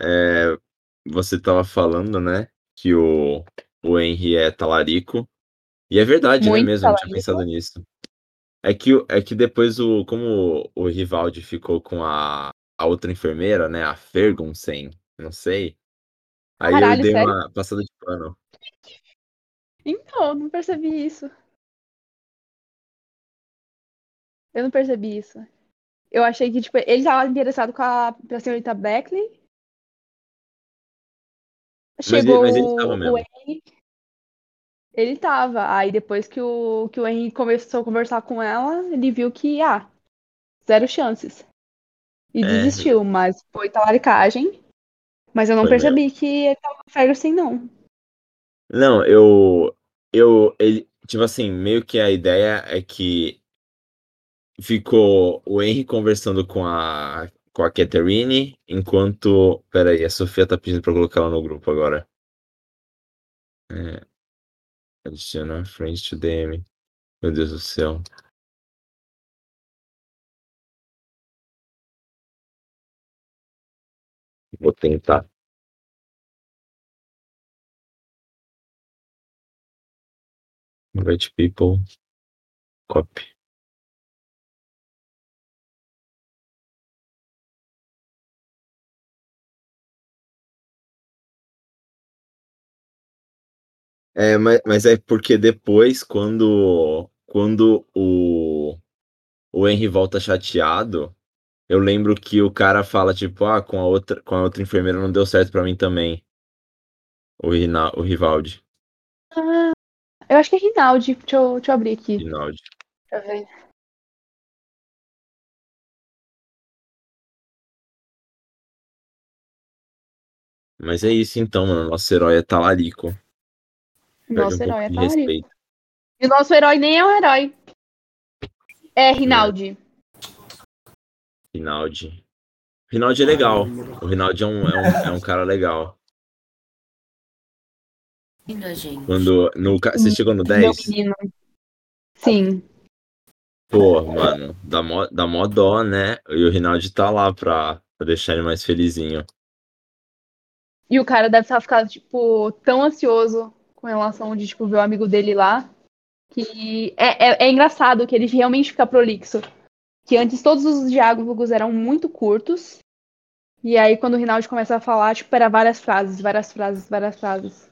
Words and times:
é, 0.00 0.56
você 1.06 1.40
tava 1.40 1.64
falando, 1.64 2.20
né, 2.20 2.48
que 2.76 2.94
o, 2.94 3.44
o 3.82 3.98
Henry 3.98 4.36
é 4.36 4.50
talarico. 4.50 5.28
E 5.90 5.98
é 5.98 6.04
verdade, 6.04 6.44
né, 6.44 6.50
Muito 6.50 6.66
mesmo, 6.66 6.86
eu 6.86 6.90
não 6.90 6.96
tinha 6.96 7.08
talarico. 7.08 7.26
pensado 7.26 7.44
nisso. 7.44 7.82
É 8.62 8.74
que, 8.74 8.90
é 9.08 9.22
que 9.22 9.34
depois, 9.34 9.80
o, 9.80 10.04
como 10.04 10.70
o, 10.76 10.82
o 10.84 10.88
Rivaldi 10.88 11.42
ficou 11.42 11.80
com 11.80 12.04
a, 12.04 12.50
a 12.78 12.86
outra 12.86 13.10
enfermeira, 13.10 13.68
né, 13.68 13.82
a 13.82 13.96
Ferguson, 13.96 14.90
não 15.18 15.32
sei. 15.32 15.76
Aí 16.58 16.74
eu 16.74 16.80
Caralho, 16.80 17.02
dei 17.02 17.12
sério? 17.12 17.28
uma 17.28 17.50
passada 17.52 17.82
de 17.82 17.90
pano. 18.00 18.36
Então, 19.84 20.34
não 20.34 20.50
percebi 20.50 21.06
isso. 21.06 21.30
Eu 24.52 24.64
não 24.64 24.70
percebi 24.70 25.16
isso. 25.16 25.38
Eu 26.10 26.22
achei 26.24 26.50
que, 26.50 26.60
tipo, 26.60 26.76
ele 26.78 27.04
tava 27.04 27.28
interessado 27.30 27.72
com 27.72 27.82
a 27.82 28.12
pra 28.12 28.40
senhorita 28.40 28.74
Beckley. 28.74 29.39
Mas 31.98 32.12
ele, 32.12 32.22
Chegou 32.22 32.42
mas 32.42 32.56
ele 32.56 32.76
tava 32.76 32.96
mesmo. 32.96 33.18
Henry. 33.18 33.62
Ele 34.92 35.16
tava. 35.16 35.76
Aí 35.76 35.92
depois 35.92 36.26
que 36.26 36.40
o, 36.40 36.88
que 36.92 37.00
o 37.00 37.06
Henry 37.06 37.30
começou 37.30 37.80
a 37.80 37.84
conversar 37.84 38.22
com 38.22 38.42
ela, 38.42 38.84
ele 38.92 39.10
viu 39.10 39.30
que, 39.30 39.60
ah, 39.60 39.88
zero 40.66 40.88
chances. 40.88 41.46
E 42.32 42.42
É, 42.42 42.46
desistiu, 42.46 43.02
mas 43.04 43.44
foi 43.52 43.68
talaricagem. 43.68 44.60
Mas 45.32 45.48
eu 45.48 45.56
não 45.56 45.62
Foi 45.64 45.72
mesmo. 45.72 45.94
percebi 45.94 46.10
que 46.10 46.46
ele 46.46 46.56
tava 46.56 46.76
com 46.76 46.90
Ferguson, 46.90 47.28
não. 47.28 47.70
Não, 48.68 49.04
eu. 49.04 49.76
Eu. 50.12 50.54
Ele, 50.58 50.88
tipo 51.06 51.22
assim, 51.22 51.50
meio 51.50 51.84
que 51.84 52.00
a 52.00 52.10
ideia 52.10 52.64
é 52.66 52.82
que 52.82 53.40
ficou 54.60 55.42
o 55.46 55.62
Henry 55.62 55.84
conversando 55.84 56.46
com 56.46 56.64
a. 56.64 57.28
Com 57.60 57.64
a 57.66 57.70
Catherine, 57.70 58.58
enquanto. 58.66 59.62
Peraí, 59.70 60.02
a 60.02 60.08
Sofia 60.08 60.46
tá 60.46 60.56
pedindo 60.56 60.80
pra 60.80 60.94
colocar 60.94 61.20
ela 61.20 61.28
no 61.28 61.42
grupo 61.42 61.70
agora. 61.70 62.08
É, 63.70 64.00
adiciona 65.06 65.62
friends 65.66 66.02
to 66.08 66.16
DM. 66.16 66.64
Meu 67.22 67.30
Deus 67.32 67.50
do 67.50 67.58
céu. 67.58 68.02
Vou 74.58 74.72
tentar. 74.72 75.28
Invite 80.94 81.32
people. 81.36 81.80
Copy. 82.88 83.39
É, 94.22 94.36
mas, 94.36 94.60
mas 94.66 94.84
é 94.84 94.98
porque 94.98 95.38
depois, 95.38 96.02
quando, 96.04 97.08
quando 97.24 97.86
o, 97.94 98.76
o 99.50 99.66
Henry 99.66 99.88
volta 99.88 100.20
chateado, 100.20 101.16
eu 101.66 101.78
lembro 101.78 102.14
que 102.14 102.42
o 102.42 102.50
cara 102.52 102.84
fala, 102.84 103.14
tipo, 103.14 103.46
ah, 103.46 103.62
com 103.62 103.80
a 103.80 103.86
outra, 103.86 104.20
com 104.20 104.34
a 104.34 104.42
outra 104.42 104.60
enfermeira 104.60 105.00
não 105.00 105.10
deu 105.10 105.24
certo 105.24 105.50
pra 105.50 105.62
mim 105.62 105.74
também. 105.74 106.22
O, 107.42 107.48
Rina, 107.50 107.90
o 107.96 108.02
Rivaldi. 108.02 108.62
Ah, 109.34 109.72
eu 110.28 110.36
acho 110.36 110.50
que 110.50 110.56
é 110.56 110.58
Rinaldi. 110.58 111.14
Deixa 111.14 111.36
eu, 111.36 111.54
deixa 111.54 111.70
eu 111.70 111.74
abrir 111.74 111.92
aqui. 111.92 112.18
Rinaldi. 112.18 112.60
Pra 113.08 113.20
ver. 113.20 113.48
Mas 120.78 121.04
é 121.04 121.10
isso 121.10 121.38
então, 121.38 121.66
mano. 121.66 121.88
Nosso 121.88 122.12
herói 122.12 122.36
é 122.36 122.42
talarico. 122.42 123.16
Nosso 124.30 124.58
um 124.58 124.62
herói 124.62 124.84
é 124.84 124.88
respeito. 124.88 125.50
E 126.20 126.26
o 126.26 126.28
nosso 126.28 126.54
herói 126.54 126.78
nem 126.78 126.98
é 126.98 127.04
um 127.04 127.16
herói. 127.16 127.54
É 128.94 129.10
Rinaldi. 129.12 129.76
Rinaldi. 131.54 132.24
Rinaldi 132.90 133.22
é 133.22 133.26
legal. 133.26 133.62
O 134.02 134.06
Rinaldi 134.06 134.44
é 134.44 134.46
um, 134.46 134.68
é 134.68 134.80
um, 134.80 135.08
é 135.08 135.10
um 135.10 135.20
cara 135.20 135.42
legal. 135.44 135.98
Gente. 138.46 139.04
Quando. 139.06 139.50
No, 139.56 139.78
você 139.78 140.10
chegou 140.10 140.34
no 140.34 140.44
Meu 140.44 140.60
10? 140.60 140.86
menino. 140.86 141.14
Sim. 142.16 142.62
Pô, 143.68 144.02
mano, 144.02 144.56
dá 144.64 144.82
mó, 144.82 145.06
dá 145.06 145.26
mó 145.26 145.46
dó, 145.46 145.84
né? 145.84 146.18
E 146.28 146.44
o 146.44 146.50
Rinaldi 146.50 146.92
tá 146.92 147.08
lá 147.08 147.32
pra, 147.32 147.80
pra 147.96 148.06
deixar 148.06 148.32
ele 148.32 148.42
mais 148.42 148.64
felizinho. 148.64 149.24
E 150.88 150.98
o 150.98 151.04
cara 151.04 151.28
deve 151.28 151.42
estar 151.42 151.60
ficando, 151.60 151.88
tipo, 151.88 152.50
tão 152.64 152.82
ansioso 152.82 153.54
com 153.80 153.86
relação 153.86 154.36
de, 154.36 154.46
tipo, 154.46 154.66
ver 154.66 154.76
o 154.76 154.80
amigo 154.80 155.06
dele 155.06 155.34
lá. 155.34 155.68
Que 156.30 156.94
é, 156.96 157.30
é, 157.30 157.46
é 157.46 157.50
engraçado 157.50 158.06
que 158.06 158.14
ele 158.14 158.26
realmente 158.26 158.70
fica 158.70 158.86
prolixo. 158.86 159.40
Que 160.06 160.16
antes 160.16 160.42
todos 160.42 160.64
os 160.64 160.90
diálogos 160.90 161.50
eram 161.50 161.72
muito 161.72 162.08
curtos. 162.08 162.78
E 163.62 163.76
aí, 163.76 163.96
quando 163.96 164.14
o 164.14 164.16
Rinaldi 164.16 164.48
começa 164.48 164.76
a 164.76 164.80
falar, 164.80 165.14
tipo, 165.14 165.34
era 165.34 165.48
várias 165.48 165.80
frases, 165.80 166.20
várias 166.20 166.52
frases, 166.52 166.88
várias 166.88 167.18
frases. 167.18 167.70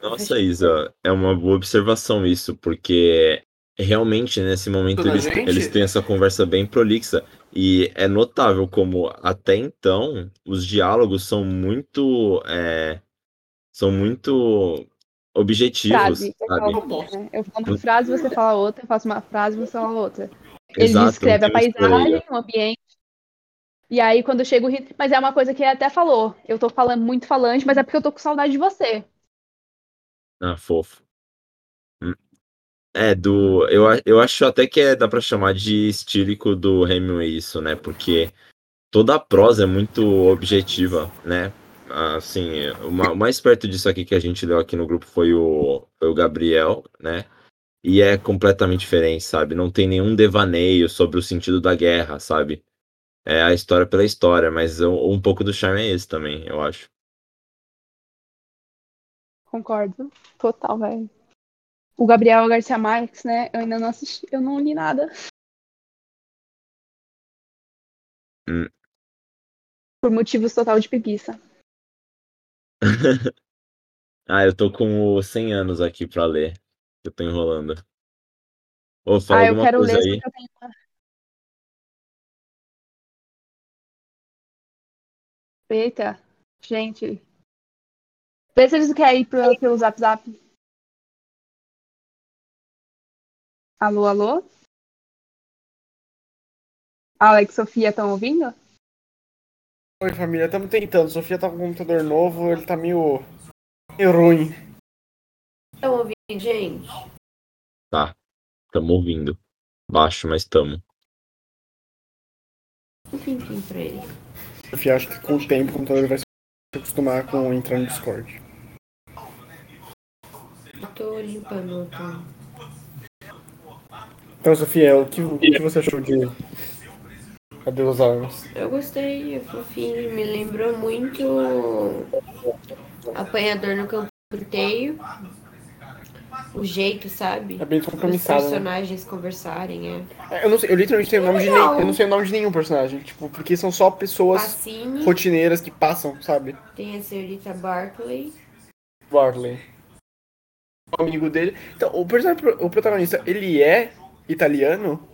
Nossa, 0.00 0.38
Isa, 0.38 0.94
é 1.02 1.10
uma 1.10 1.34
boa 1.34 1.56
observação 1.56 2.24
isso, 2.24 2.54
porque 2.56 3.42
realmente 3.76 4.40
nesse 4.40 4.68
momento 4.70 4.98
Toda 4.98 5.10
eles, 5.10 5.24
gente? 5.24 5.48
eles 5.48 5.68
têm 5.68 5.82
essa 5.82 6.02
conversa 6.02 6.44
bem 6.44 6.66
prolixa. 6.66 7.24
E 7.52 7.90
é 7.94 8.06
notável 8.06 8.68
como 8.68 9.12
até 9.22 9.56
então 9.56 10.30
os 10.44 10.66
diálogos 10.66 11.26
são 11.26 11.44
muito. 11.44 12.42
é, 12.46 13.00
são 13.78 13.92
muito 13.92 14.84
objetivos, 15.32 15.96
Frase. 15.96 16.34
Eu, 16.40 16.48
sabe? 16.48 16.72
falo, 16.72 17.02
né? 17.12 17.28
eu 17.32 17.44
falo 17.44 17.66
uma 17.68 17.78
frase, 17.78 18.10
você 18.10 18.28
fala 18.28 18.58
outra, 18.58 18.82
eu 18.82 18.88
faço 18.88 19.06
uma 19.06 19.20
frase, 19.20 19.56
você 19.56 19.70
fala 19.70 20.00
outra. 20.00 20.28
Ele 20.70 20.84
Exato, 20.84 21.10
descreve 21.10 21.44
a 21.44 21.50
paisagem, 21.52 22.22
o 22.28 22.34
ambiente. 22.36 22.80
E 23.88 24.00
aí, 24.00 24.24
quando 24.24 24.44
chega 24.44 24.66
o 24.66 24.68
Rin- 24.68 24.88
Mas 24.98 25.12
é 25.12 25.18
uma 25.18 25.32
coisa 25.32 25.54
que 25.54 25.62
ele 25.62 25.70
até 25.70 25.88
falou. 25.88 26.34
Eu 26.46 26.58
tô 26.58 26.68
falando 26.68 27.04
muito 27.04 27.28
falante, 27.28 27.64
mas 27.64 27.76
é 27.76 27.84
porque 27.84 27.96
eu 27.96 28.02
tô 28.02 28.10
com 28.10 28.18
saudade 28.18 28.50
de 28.50 28.58
você. 28.58 29.04
Ah, 30.40 30.56
fofo. 30.56 31.00
Hum. 32.02 32.14
É, 32.92 33.14
do. 33.14 33.64
Eu, 33.68 33.84
eu 34.04 34.20
acho 34.20 34.44
até 34.44 34.66
que 34.66 34.80
é, 34.80 34.96
dá 34.96 35.06
pra 35.06 35.20
chamar 35.20 35.54
de 35.54 35.88
estílico 35.88 36.56
do 36.56 36.84
Hemingway 36.84 37.36
isso, 37.36 37.62
né? 37.62 37.76
Porque 37.76 38.32
toda 38.90 39.14
a 39.14 39.20
prosa 39.20 39.62
é 39.62 39.66
muito 39.66 40.04
objetiva, 40.04 41.08
né? 41.24 41.52
Assim, 41.90 42.68
o 42.84 42.90
ma- 42.90 43.12
o 43.12 43.16
mais 43.16 43.40
perto 43.40 43.66
disso 43.68 43.88
aqui 43.88 44.04
que 44.04 44.14
a 44.14 44.20
gente 44.20 44.44
leu 44.44 44.58
aqui 44.58 44.76
no 44.76 44.86
grupo 44.86 45.06
foi 45.06 45.32
o, 45.32 45.86
foi 45.98 46.08
o 46.08 46.14
Gabriel, 46.14 46.84
né? 47.00 47.24
E 47.82 48.00
é 48.02 48.18
completamente 48.18 48.80
diferente, 48.80 49.24
sabe? 49.24 49.54
Não 49.54 49.70
tem 49.70 49.86
nenhum 49.88 50.14
devaneio 50.14 50.88
sobre 50.88 51.18
o 51.18 51.22
sentido 51.22 51.60
da 51.60 51.74
guerra, 51.74 52.18
sabe? 52.18 52.64
É 53.24 53.42
a 53.42 53.52
história 53.54 53.86
pela 53.86 54.04
história, 54.04 54.50
mas 54.50 54.80
um, 54.80 55.12
um 55.12 55.20
pouco 55.20 55.44
do 55.44 55.52
charme 55.52 55.82
é 55.82 55.88
esse 55.90 56.08
também, 56.08 56.46
eu 56.46 56.60
acho. 56.60 56.90
Concordo. 59.46 60.10
Total, 60.38 60.78
velho. 60.78 61.10
O 61.96 62.06
Gabriel 62.06 62.46
Garcia 62.48 62.78
Marques, 62.78 63.24
né? 63.24 63.50
Eu 63.52 63.60
ainda 63.60 63.78
não 63.78 63.88
assisti, 63.88 64.26
eu 64.30 64.40
não 64.40 64.60
li 64.60 64.74
nada. 64.74 65.10
Hum. 68.48 68.68
Por 70.00 70.10
motivos 70.10 70.54
total 70.54 70.78
de 70.78 70.88
preguiça. 70.88 71.38
Ah, 74.30 74.44
eu 74.44 74.54
tô 74.54 74.70
com 74.70 75.14
os 75.16 75.26
100 75.26 75.54
anos 75.54 75.80
aqui 75.80 76.06
pra 76.06 76.26
ler. 76.26 76.52
Eu 77.02 77.10
tô 77.10 77.24
enrolando. 77.24 77.74
Ô, 79.06 79.18
fala 79.20 79.40
Ah, 79.40 79.44
eu 79.46 79.48
alguma 79.48 79.64
quero 79.64 79.78
coisa 79.78 79.92
ler, 79.94 80.02
aí. 80.02 80.20
que 80.20 80.28
eu 80.28 80.32
tenho 80.32 80.48
uma. 80.60 80.74
Eita, 85.70 86.22
gente. 86.60 87.22
Vê 88.54 88.68
se 88.68 88.76
eles 88.76 88.92
querem 88.92 89.22
ir 89.22 89.26
pro, 89.26 89.58
pelo 89.58 89.78
Zap 89.78 89.98
Zap. 89.98 90.22
Alô, 93.80 94.06
alô? 94.06 94.44
Alex, 97.18 97.54
Sofia, 97.54 97.88
estão 97.88 98.10
ouvindo? 98.10 98.52
Oi, 100.00 100.14
família. 100.14 100.46
Estamos 100.46 100.70
tentando. 100.70 101.10
Sofia 101.10 101.36
tá 101.36 101.50
com 101.50 101.56
um 101.56 101.58
computador 101.58 102.04
novo, 102.04 102.52
ele 102.52 102.64
tá 102.64 102.76
meio, 102.76 103.20
meio 103.96 104.12
ruim. 104.12 104.54
Estão 105.74 105.94
ouvindo, 105.94 106.40
gente? 106.40 106.88
Tá, 107.90 108.14
tamo 108.70 108.92
ouvindo. 108.92 109.36
Baixo, 109.90 110.28
mas 110.28 110.44
tamo. 110.44 110.80
Um 113.12 113.18
tempinho 113.18 113.60
pra 113.62 113.80
ele. 113.80 114.00
Sofia 114.70 114.94
acha 114.94 115.08
que 115.08 115.26
com 115.26 115.34
o 115.34 115.48
tempo 115.48 115.72
o 115.72 115.74
computador 115.74 116.06
vai 116.06 116.18
se 116.18 116.24
acostumar 116.76 117.26
com 117.28 117.52
entrar 117.52 117.80
no 117.80 117.86
Discord. 117.86 118.40
Eu 120.80 120.94
tô 120.94 121.18
limpando. 121.18 121.90
Tô... 121.90 122.38
Então, 124.38 124.54
Sofia, 124.54 124.96
o 124.96 125.08
que, 125.08 125.20
o 125.22 125.40
que 125.40 125.58
você 125.58 125.80
achou 125.80 126.00
de 126.00 126.12
Adeus 127.66 128.00
armas. 128.00 128.46
Eu 128.54 128.70
gostei, 128.70 129.36
é 129.36 129.40
fofinho, 129.40 130.14
me 130.14 130.24
lembrou 130.24 130.76
muito 130.78 132.06
Apanhador 133.14 133.76
no 133.76 133.86
Campo 133.86 134.08
Inteiro. 134.34 134.98
O 136.54 136.64
jeito, 136.64 137.08
sabe? 137.08 137.58
É 137.60 137.64
bem 137.64 137.80
Os 137.80 137.86
compromissado. 137.86 138.42
né? 138.44 138.48
personagens 138.50 139.04
conversarem, 139.04 140.06
é. 140.30 140.36
É, 140.36 140.44
Eu 140.44 140.50
não 140.50 140.58
sei, 140.58 140.70
eu 140.70 140.76
literalmente 140.76 141.10
tenho 141.10 141.22
o 141.22 141.26
nome 141.26 141.40
de 141.40 141.50
nem, 141.50 141.58
eu 141.58 141.86
não 141.86 141.92
sei 141.92 142.06
o 142.06 142.08
nome 142.08 142.24
de 142.26 142.32
nenhum 142.32 142.50
personagem, 142.52 143.00
tipo, 143.00 143.28
porque 143.28 143.56
são 143.56 143.70
só 143.70 143.90
pessoas 143.90 144.40
Pacini, 144.42 145.04
rotineiras 145.04 145.60
que 145.60 145.70
passam, 145.70 146.20
sabe? 146.22 146.56
tem 146.74 146.96
a 146.96 147.02
senhorita 147.02 147.52
Barclay. 147.54 148.32
Barley. 149.10 149.58
O 150.98 151.02
amigo 151.02 151.28
dele. 151.28 151.54
Então, 151.76 151.90
o 151.92 152.06
personagem, 152.06 152.42
o 152.60 152.70
protagonista, 152.70 153.20
ele 153.26 153.62
é 153.62 153.92
italiano? 154.28 155.06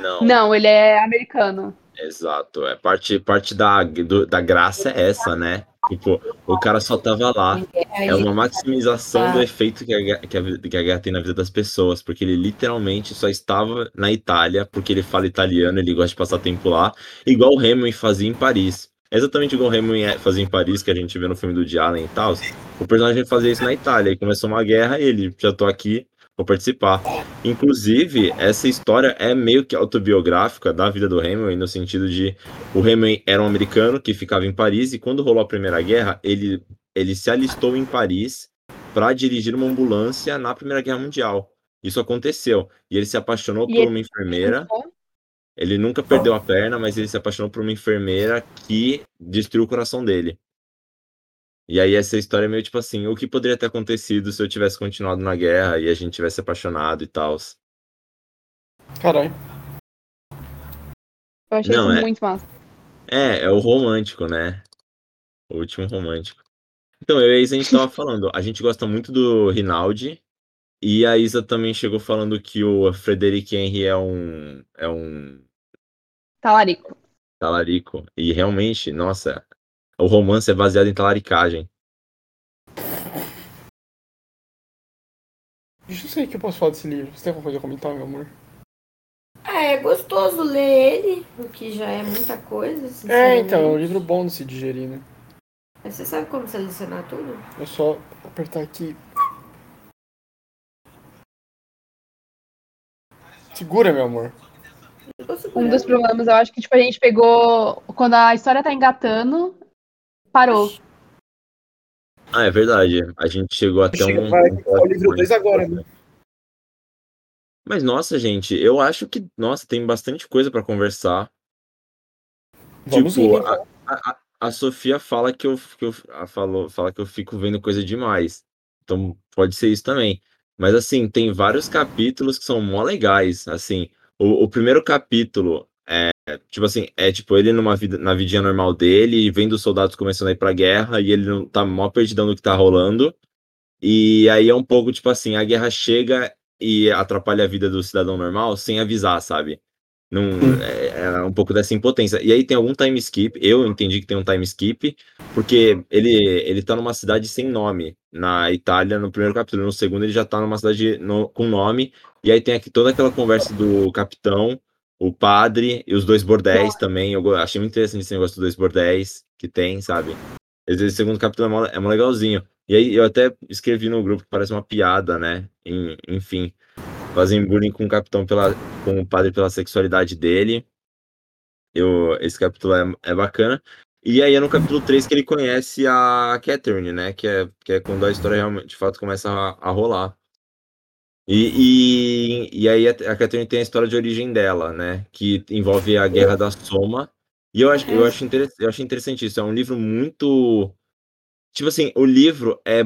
Não, 0.00 0.20
Não, 0.22 0.54
ele 0.54 0.66
é 0.66 1.02
americano. 1.02 1.76
exato. 1.98 2.66
É 2.66 2.74
parte, 2.76 3.18
parte 3.18 3.54
da, 3.54 3.82
do- 3.84 4.26
da 4.26 4.40
graça 4.40 4.90
é 4.90 5.08
essa, 5.10 5.36
né? 5.36 5.64
Tipo, 5.88 6.20
o 6.46 6.58
cara 6.60 6.78
só 6.80 6.96
tava 6.96 7.32
lá. 7.36 7.60
É 7.92 8.14
uma 8.14 8.32
maximização 8.32 9.32
do 9.32 9.42
efeito 9.42 9.84
que 9.84 9.92
a, 9.92 9.98
guerra- 10.00 10.20
que, 10.20 10.38
a, 10.38 10.42
que 10.70 10.76
a 10.76 10.82
guerra 10.82 11.00
tem 11.00 11.12
na 11.12 11.18
vida 11.20 11.34
das 11.34 11.50
pessoas, 11.50 12.00
porque 12.00 12.22
ele 12.24 12.36
literalmente 12.36 13.14
só 13.14 13.28
estava 13.28 13.90
na 13.94 14.10
Itália, 14.12 14.64
porque 14.64 14.92
ele 14.92 15.02
fala 15.02 15.26
italiano, 15.26 15.78
ele 15.80 15.92
gosta 15.92 16.10
de 16.10 16.16
passar 16.16 16.38
tempo 16.38 16.68
lá, 16.68 16.92
igual 17.26 17.52
o 17.54 17.60
Hemingway 17.60 17.90
fazia 17.92 18.28
em 18.28 18.34
Paris. 18.34 18.90
É 19.10 19.18
exatamente 19.18 19.54
igual 19.56 19.70
o 19.70 19.74
Hemingway 19.74 20.16
fazia 20.18 20.42
em 20.44 20.48
Paris, 20.48 20.82
que 20.82 20.90
a 20.90 20.94
gente 20.94 21.18
vê 21.18 21.26
no 21.28 21.36
filme 21.36 21.52
do 21.54 21.60
Woody 21.60 21.78
Allen 21.78 22.04
e 22.04 22.08
tal. 22.08 22.34
O 22.80 22.86
personagem 22.86 23.26
fazia 23.26 23.50
isso 23.50 23.64
na 23.64 23.72
Itália, 23.72 24.12
e 24.12 24.16
começou 24.16 24.48
uma 24.48 24.62
guerra, 24.62 24.98
e 25.00 25.02
ele, 25.04 25.34
já 25.36 25.52
tô 25.52 25.66
aqui, 25.66 26.06
vou 26.36 26.46
participar. 26.46 27.02
Inclusive, 27.44 28.32
essa 28.38 28.68
história 28.68 29.16
é 29.18 29.34
meio 29.34 29.64
que 29.64 29.76
autobiográfica 29.76 30.72
da 30.72 30.90
vida 30.90 31.08
do 31.08 31.20
Hemingway, 31.20 31.56
no 31.56 31.68
sentido 31.68 32.08
de 32.08 32.36
o 32.74 32.80
Hemingway 32.80 33.22
era 33.26 33.42
um 33.42 33.46
americano 33.46 34.00
que 34.00 34.14
ficava 34.14 34.46
em 34.46 34.52
Paris, 34.52 34.92
e 34.92 34.98
quando 34.98 35.22
rolou 35.22 35.42
a 35.42 35.48
Primeira 35.48 35.80
Guerra, 35.82 36.20
ele 36.22 36.62
ele 36.94 37.14
se 37.14 37.30
alistou 37.30 37.76
em 37.76 37.84
Paris 37.84 38.50
para 38.92 39.12
dirigir 39.12 39.54
uma 39.54 39.66
ambulância 39.66 40.36
na 40.38 40.54
Primeira 40.54 40.82
Guerra 40.82 40.98
Mundial. 40.98 41.50
Isso 41.82 41.98
aconteceu. 41.98 42.68
E 42.90 42.96
ele 42.96 43.06
se 43.06 43.16
apaixonou 43.16 43.66
E 43.68 43.74
por 43.74 43.88
uma 43.88 43.98
enfermeira. 43.98 44.66
Ele 45.56 45.76
nunca 45.76 46.02
perdeu 46.02 46.34
a 46.34 46.40
perna, 46.40 46.78
mas 46.78 46.96
ele 46.96 47.08
se 47.08 47.16
apaixonou 47.16 47.50
por 47.50 47.62
uma 47.62 47.72
enfermeira 47.72 48.42
que 48.66 49.02
destruiu 49.18 49.64
o 49.64 49.68
coração 49.68 50.04
dele. 50.04 50.38
E 51.72 51.80
aí 51.80 51.94
essa 51.94 52.18
história 52.18 52.44
é 52.44 52.48
meio 52.48 52.62
tipo 52.62 52.76
assim, 52.76 53.06
o 53.06 53.14
que 53.14 53.26
poderia 53.26 53.56
ter 53.56 53.64
acontecido 53.64 54.30
se 54.30 54.42
eu 54.42 54.46
tivesse 54.46 54.78
continuado 54.78 55.22
na 55.22 55.34
guerra 55.34 55.78
e 55.78 55.88
a 55.88 55.94
gente 55.94 56.12
tivesse 56.12 56.38
apaixonado 56.38 57.02
e 57.02 57.06
tal. 57.06 57.34
Caralho. 59.00 59.30
Eu 61.50 61.56
achei 61.56 61.74
Não, 61.74 61.88
isso 61.88 61.98
é- 61.98 62.00
muito 62.02 62.18
massa. 62.20 62.46
É, 63.10 63.44
é 63.44 63.50
o 63.50 63.58
romântico, 63.58 64.26
né? 64.26 64.62
O 65.50 65.60
último 65.60 65.86
romântico. 65.86 66.42
Então, 67.02 67.18
eu 67.18 67.32
e 67.32 67.36
a 67.36 67.40
Isa, 67.40 67.56
a 67.56 67.58
gente 67.58 67.70
tava 67.70 67.88
falando, 67.88 68.30
a 68.34 68.42
gente 68.42 68.62
gosta 68.62 68.86
muito 68.86 69.10
do 69.10 69.48
Rinaldi, 69.48 70.22
e 70.82 71.06
a 71.06 71.16
Isa 71.16 71.42
também 71.42 71.72
chegou 71.72 71.98
falando 71.98 72.38
que 72.38 72.62
o 72.62 72.92
Frederic 72.92 73.56
Henry 73.56 73.84
é 73.86 73.96
um, 73.96 74.62
é 74.76 74.86
um 74.86 75.42
Talarico. 76.38 76.94
talarico, 77.40 78.04
e 78.14 78.30
realmente, 78.30 78.92
nossa, 78.92 79.42
o 79.98 80.06
romance 80.06 80.50
é 80.50 80.54
baseado 80.54 80.86
em 80.88 80.94
talaricagem. 80.94 81.68
Deixa 85.86 86.06
eu 86.06 86.10
sei 86.10 86.24
o 86.24 86.28
que 86.28 86.36
eu 86.36 86.40
posso 86.40 86.58
falar 86.58 86.70
desse 86.70 86.88
livro. 86.88 87.12
Você 87.12 87.24
tem 87.24 87.30
alguma 87.30 87.44
coisa 87.44 87.58
a 87.58 87.60
comentar, 87.60 87.94
meu 87.94 88.04
amor? 88.04 88.26
Ah, 89.44 89.62
é 89.62 89.76
gostoso 89.78 90.42
ler 90.42 91.04
ele, 91.04 91.26
o 91.38 91.48
que 91.48 91.72
já 91.72 91.86
é 91.86 92.02
muita 92.02 92.38
coisa. 92.38 93.12
É, 93.12 93.38
então, 93.38 93.60
é 93.60 93.66
um 93.66 93.78
livro 93.78 94.00
bom 94.00 94.24
de 94.24 94.32
se 94.32 94.44
digerir, 94.44 94.88
né? 94.88 95.02
Mas 95.82 95.94
Você 95.94 96.06
sabe 96.06 96.26
como 96.28 96.46
selecionar 96.46 97.06
tudo? 97.08 97.36
É 97.60 97.66
só 97.66 97.98
apertar 98.24 98.62
aqui. 98.62 98.96
Segura, 103.54 103.92
meu 103.92 104.04
amor. 104.04 104.32
Um 105.54 105.68
dos 105.68 105.84
problemas, 105.84 106.26
eu 106.26 106.34
acho 106.34 106.52
que 106.52 106.60
tipo, 106.60 106.74
a 106.74 106.78
gente 106.78 106.98
pegou. 106.98 107.82
Quando 107.94 108.14
a 108.14 108.34
história 108.34 108.62
tá 108.62 108.72
engatando, 108.72 109.54
parou. 110.32 110.72
Ah, 112.32 112.44
é 112.44 112.50
verdade, 112.50 113.00
a 113.18 113.26
gente 113.26 113.54
chegou 113.54 113.82
até 113.82 113.98
Chega, 113.98 114.20
um... 114.20 114.30
vai 114.30 114.50
um 114.50 114.56
começar 114.62 114.82
o 114.82 114.86
livro 114.86 115.14
dois 115.14 115.30
agora, 115.30 115.68
né? 115.68 115.84
Mas, 117.64 117.82
nossa, 117.82 118.18
gente, 118.18 118.54
eu 118.56 118.80
acho 118.80 119.06
que, 119.06 119.28
nossa, 119.36 119.66
tem 119.66 119.86
bastante 119.86 120.26
coisa 120.26 120.50
pra 120.50 120.64
conversar. 120.64 121.30
Vamos 122.86 123.14
tipo, 123.14 123.36
ir, 123.36 123.46
a, 123.46 123.64
a, 123.86 124.18
a 124.40 124.50
Sofia 124.50 124.98
fala 124.98 125.32
que 125.32 125.46
eu, 125.46 125.56
que 125.78 125.84
eu 125.84 125.94
a- 126.10 126.26
falou, 126.26 126.68
fala 126.68 126.92
que 126.92 127.00
eu 127.00 127.06
fico 127.06 127.38
vendo 127.38 127.60
coisa 127.60 127.84
demais. 127.84 128.44
Então 128.82 129.16
pode 129.34 129.54
ser 129.54 129.68
isso 129.68 129.84
também. 129.84 130.20
Mas 130.58 130.74
assim, 130.74 131.08
tem 131.08 131.32
vários 131.32 131.68
capítulos 131.68 132.38
que 132.38 132.44
são 132.44 132.60
mó 132.60 132.82
legais. 132.82 133.46
Assim, 133.46 133.88
o, 134.18 134.42
o 134.42 134.48
primeiro 134.48 134.82
capítulo 134.82 135.68
é 135.88 136.10
tipo 136.50 136.64
assim, 136.66 136.88
é 136.96 137.10
tipo 137.12 137.36
ele 137.36 137.52
numa 137.52 137.76
vida, 137.76 137.98
na 137.98 138.14
vidinha 138.14 138.42
normal 138.42 138.74
dele, 138.74 139.16
e 139.16 139.30
vendo 139.30 139.54
os 139.54 139.62
soldados 139.62 139.96
começando 139.96 140.28
a 140.28 140.32
ir 140.32 140.36
pra 140.36 140.52
guerra, 140.52 141.00
e 141.00 141.10
ele 141.12 141.26
não 141.26 141.46
tá 141.46 141.64
mó 141.64 141.88
perdidão 141.90 142.26
do 142.26 142.36
que 142.36 142.42
tá 142.42 142.54
rolando. 142.54 143.14
E 143.80 144.28
aí 144.30 144.48
é 144.48 144.54
um 144.54 144.62
pouco 144.64 144.92
tipo 144.92 145.08
assim, 145.10 145.36
a 145.36 145.44
guerra 145.44 145.70
chega 145.70 146.32
e 146.60 146.90
atrapalha 146.90 147.44
a 147.44 147.48
vida 147.48 147.68
do 147.68 147.82
cidadão 147.82 148.16
normal 148.16 148.56
sem 148.56 148.80
avisar, 148.80 149.20
sabe? 149.20 149.60
Não, 150.10 150.22
é, 150.62 151.00
é 151.20 151.22
um 151.22 151.32
pouco 151.32 151.54
dessa 151.54 151.74
impotência. 151.74 152.22
E 152.22 152.32
aí 152.32 152.44
tem 152.44 152.56
algum 152.56 152.74
time 152.74 152.98
skip, 152.98 153.38
eu 153.42 153.66
entendi 153.66 154.00
que 154.00 154.06
tem 154.06 154.16
um 154.16 154.22
time 154.22 154.44
skip, 154.44 154.94
porque 155.34 155.82
ele, 155.90 156.10
ele 156.44 156.62
tá 156.62 156.76
numa 156.76 156.92
cidade 156.94 157.26
sem 157.26 157.48
nome, 157.48 157.96
na 158.12 158.52
Itália, 158.52 158.98
no 158.98 159.10
primeiro 159.10 159.34
capítulo. 159.34 159.64
No 159.64 159.72
segundo, 159.72 160.04
ele 160.04 160.12
já 160.12 160.24
tá 160.24 160.38
numa 160.40 160.58
cidade 160.58 160.98
no- 160.98 161.30
com 161.30 161.48
nome, 161.48 161.92
e 162.22 162.30
aí 162.30 162.40
tem 162.42 162.54
aqui 162.54 162.70
toda 162.70 162.90
aquela 162.90 163.10
conversa 163.10 163.54
do 163.54 163.90
capitão, 163.90 164.60
o 165.02 165.12
padre 165.12 165.82
e 165.84 165.96
os 165.96 166.04
dois 166.04 166.22
bordéis 166.22 166.76
também. 166.76 167.12
Eu 167.12 167.34
achei 167.34 167.60
muito 167.60 167.72
interessante 167.72 168.02
esse 168.02 168.14
negócio 168.14 168.36
dos 168.36 168.42
dois 168.42 168.54
bordéis 168.54 169.24
que 169.36 169.48
tem, 169.48 169.80
sabe? 169.82 170.14
Esse 170.64 170.92
segundo 170.92 171.18
capítulo 171.18 171.48
é 171.48 171.50
mó, 171.50 171.66
é 171.66 171.78
mó 171.80 171.88
legalzinho. 171.88 172.46
E 172.68 172.76
aí 172.76 172.94
eu 172.94 173.04
até 173.04 173.34
escrevi 173.48 173.88
no 173.88 174.00
grupo 174.00 174.22
que 174.22 174.28
parece 174.30 174.52
uma 174.52 174.62
piada, 174.62 175.18
né? 175.18 175.48
Em- 175.66 175.96
enfim, 176.06 176.54
fazem 177.16 177.44
bullying 177.44 177.72
com 177.72 177.84
o 177.84 177.88
capitão 177.88 178.24
pela, 178.24 178.54
com 178.84 179.00
o 179.00 179.04
padre 179.04 179.32
pela 179.32 179.50
sexualidade 179.50 180.14
dele. 180.14 180.64
Eu, 181.74 182.16
esse 182.20 182.38
capítulo 182.38 182.72
é, 182.74 182.94
é 183.02 183.12
bacana. 183.12 183.60
E 184.04 184.22
aí 184.22 184.36
é 184.36 184.40
no 184.40 184.48
capítulo 184.48 184.80
3 184.82 185.04
que 185.04 185.14
ele 185.14 185.24
conhece 185.24 185.84
a 185.84 186.40
Catherine, 186.44 186.92
né? 186.92 187.12
Que 187.12 187.26
é, 187.26 187.48
que 187.64 187.72
é 187.72 187.80
quando 187.80 188.06
a 188.06 188.10
história 188.12 188.36
realmente, 188.36 188.68
de 188.68 188.76
fato, 188.76 189.00
começa 189.00 189.28
a, 189.28 189.58
a 189.60 189.70
rolar. 189.72 190.16
E, 191.26 192.48
e, 192.52 192.62
e 192.62 192.68
aí 192.68 192.88
a, 192.88 192.90
a 192.90 193.16
Catherine 193.16 193.46
tem 193.46 193.60
a 193.60 193.62
história 193.62 193.86
de 193.86 193.96
origem 193.96 194.32
dela, 194.32 194.72
né? 194.72 195.06
Que 195.12 195.44
envolve 195.50 195.96
a 195.96 196.08
Guerra 196.08 196.36
da 196.36 196.50
Soma. 196.50 197.10
E 197.54 197.60
eu 197.60 197.70
acho, 197.70 197.88
eu 197.90 198.04
acho, 198.04 198.24
interess, 198.24 198.54
eu 198.58 198.68
acho 198.68 198.82
interessante 198.82 199.26
isso. 199.26 199.38
É 199.38 199.42
um 199.42 199.52
livro 199.54 199.76
muito. 199.76 200.72
Tipo 201.52 201.68
assim, 201.68 201.92
o 201.94 202.04
livro 202.04 202.60
é 202.64 202.82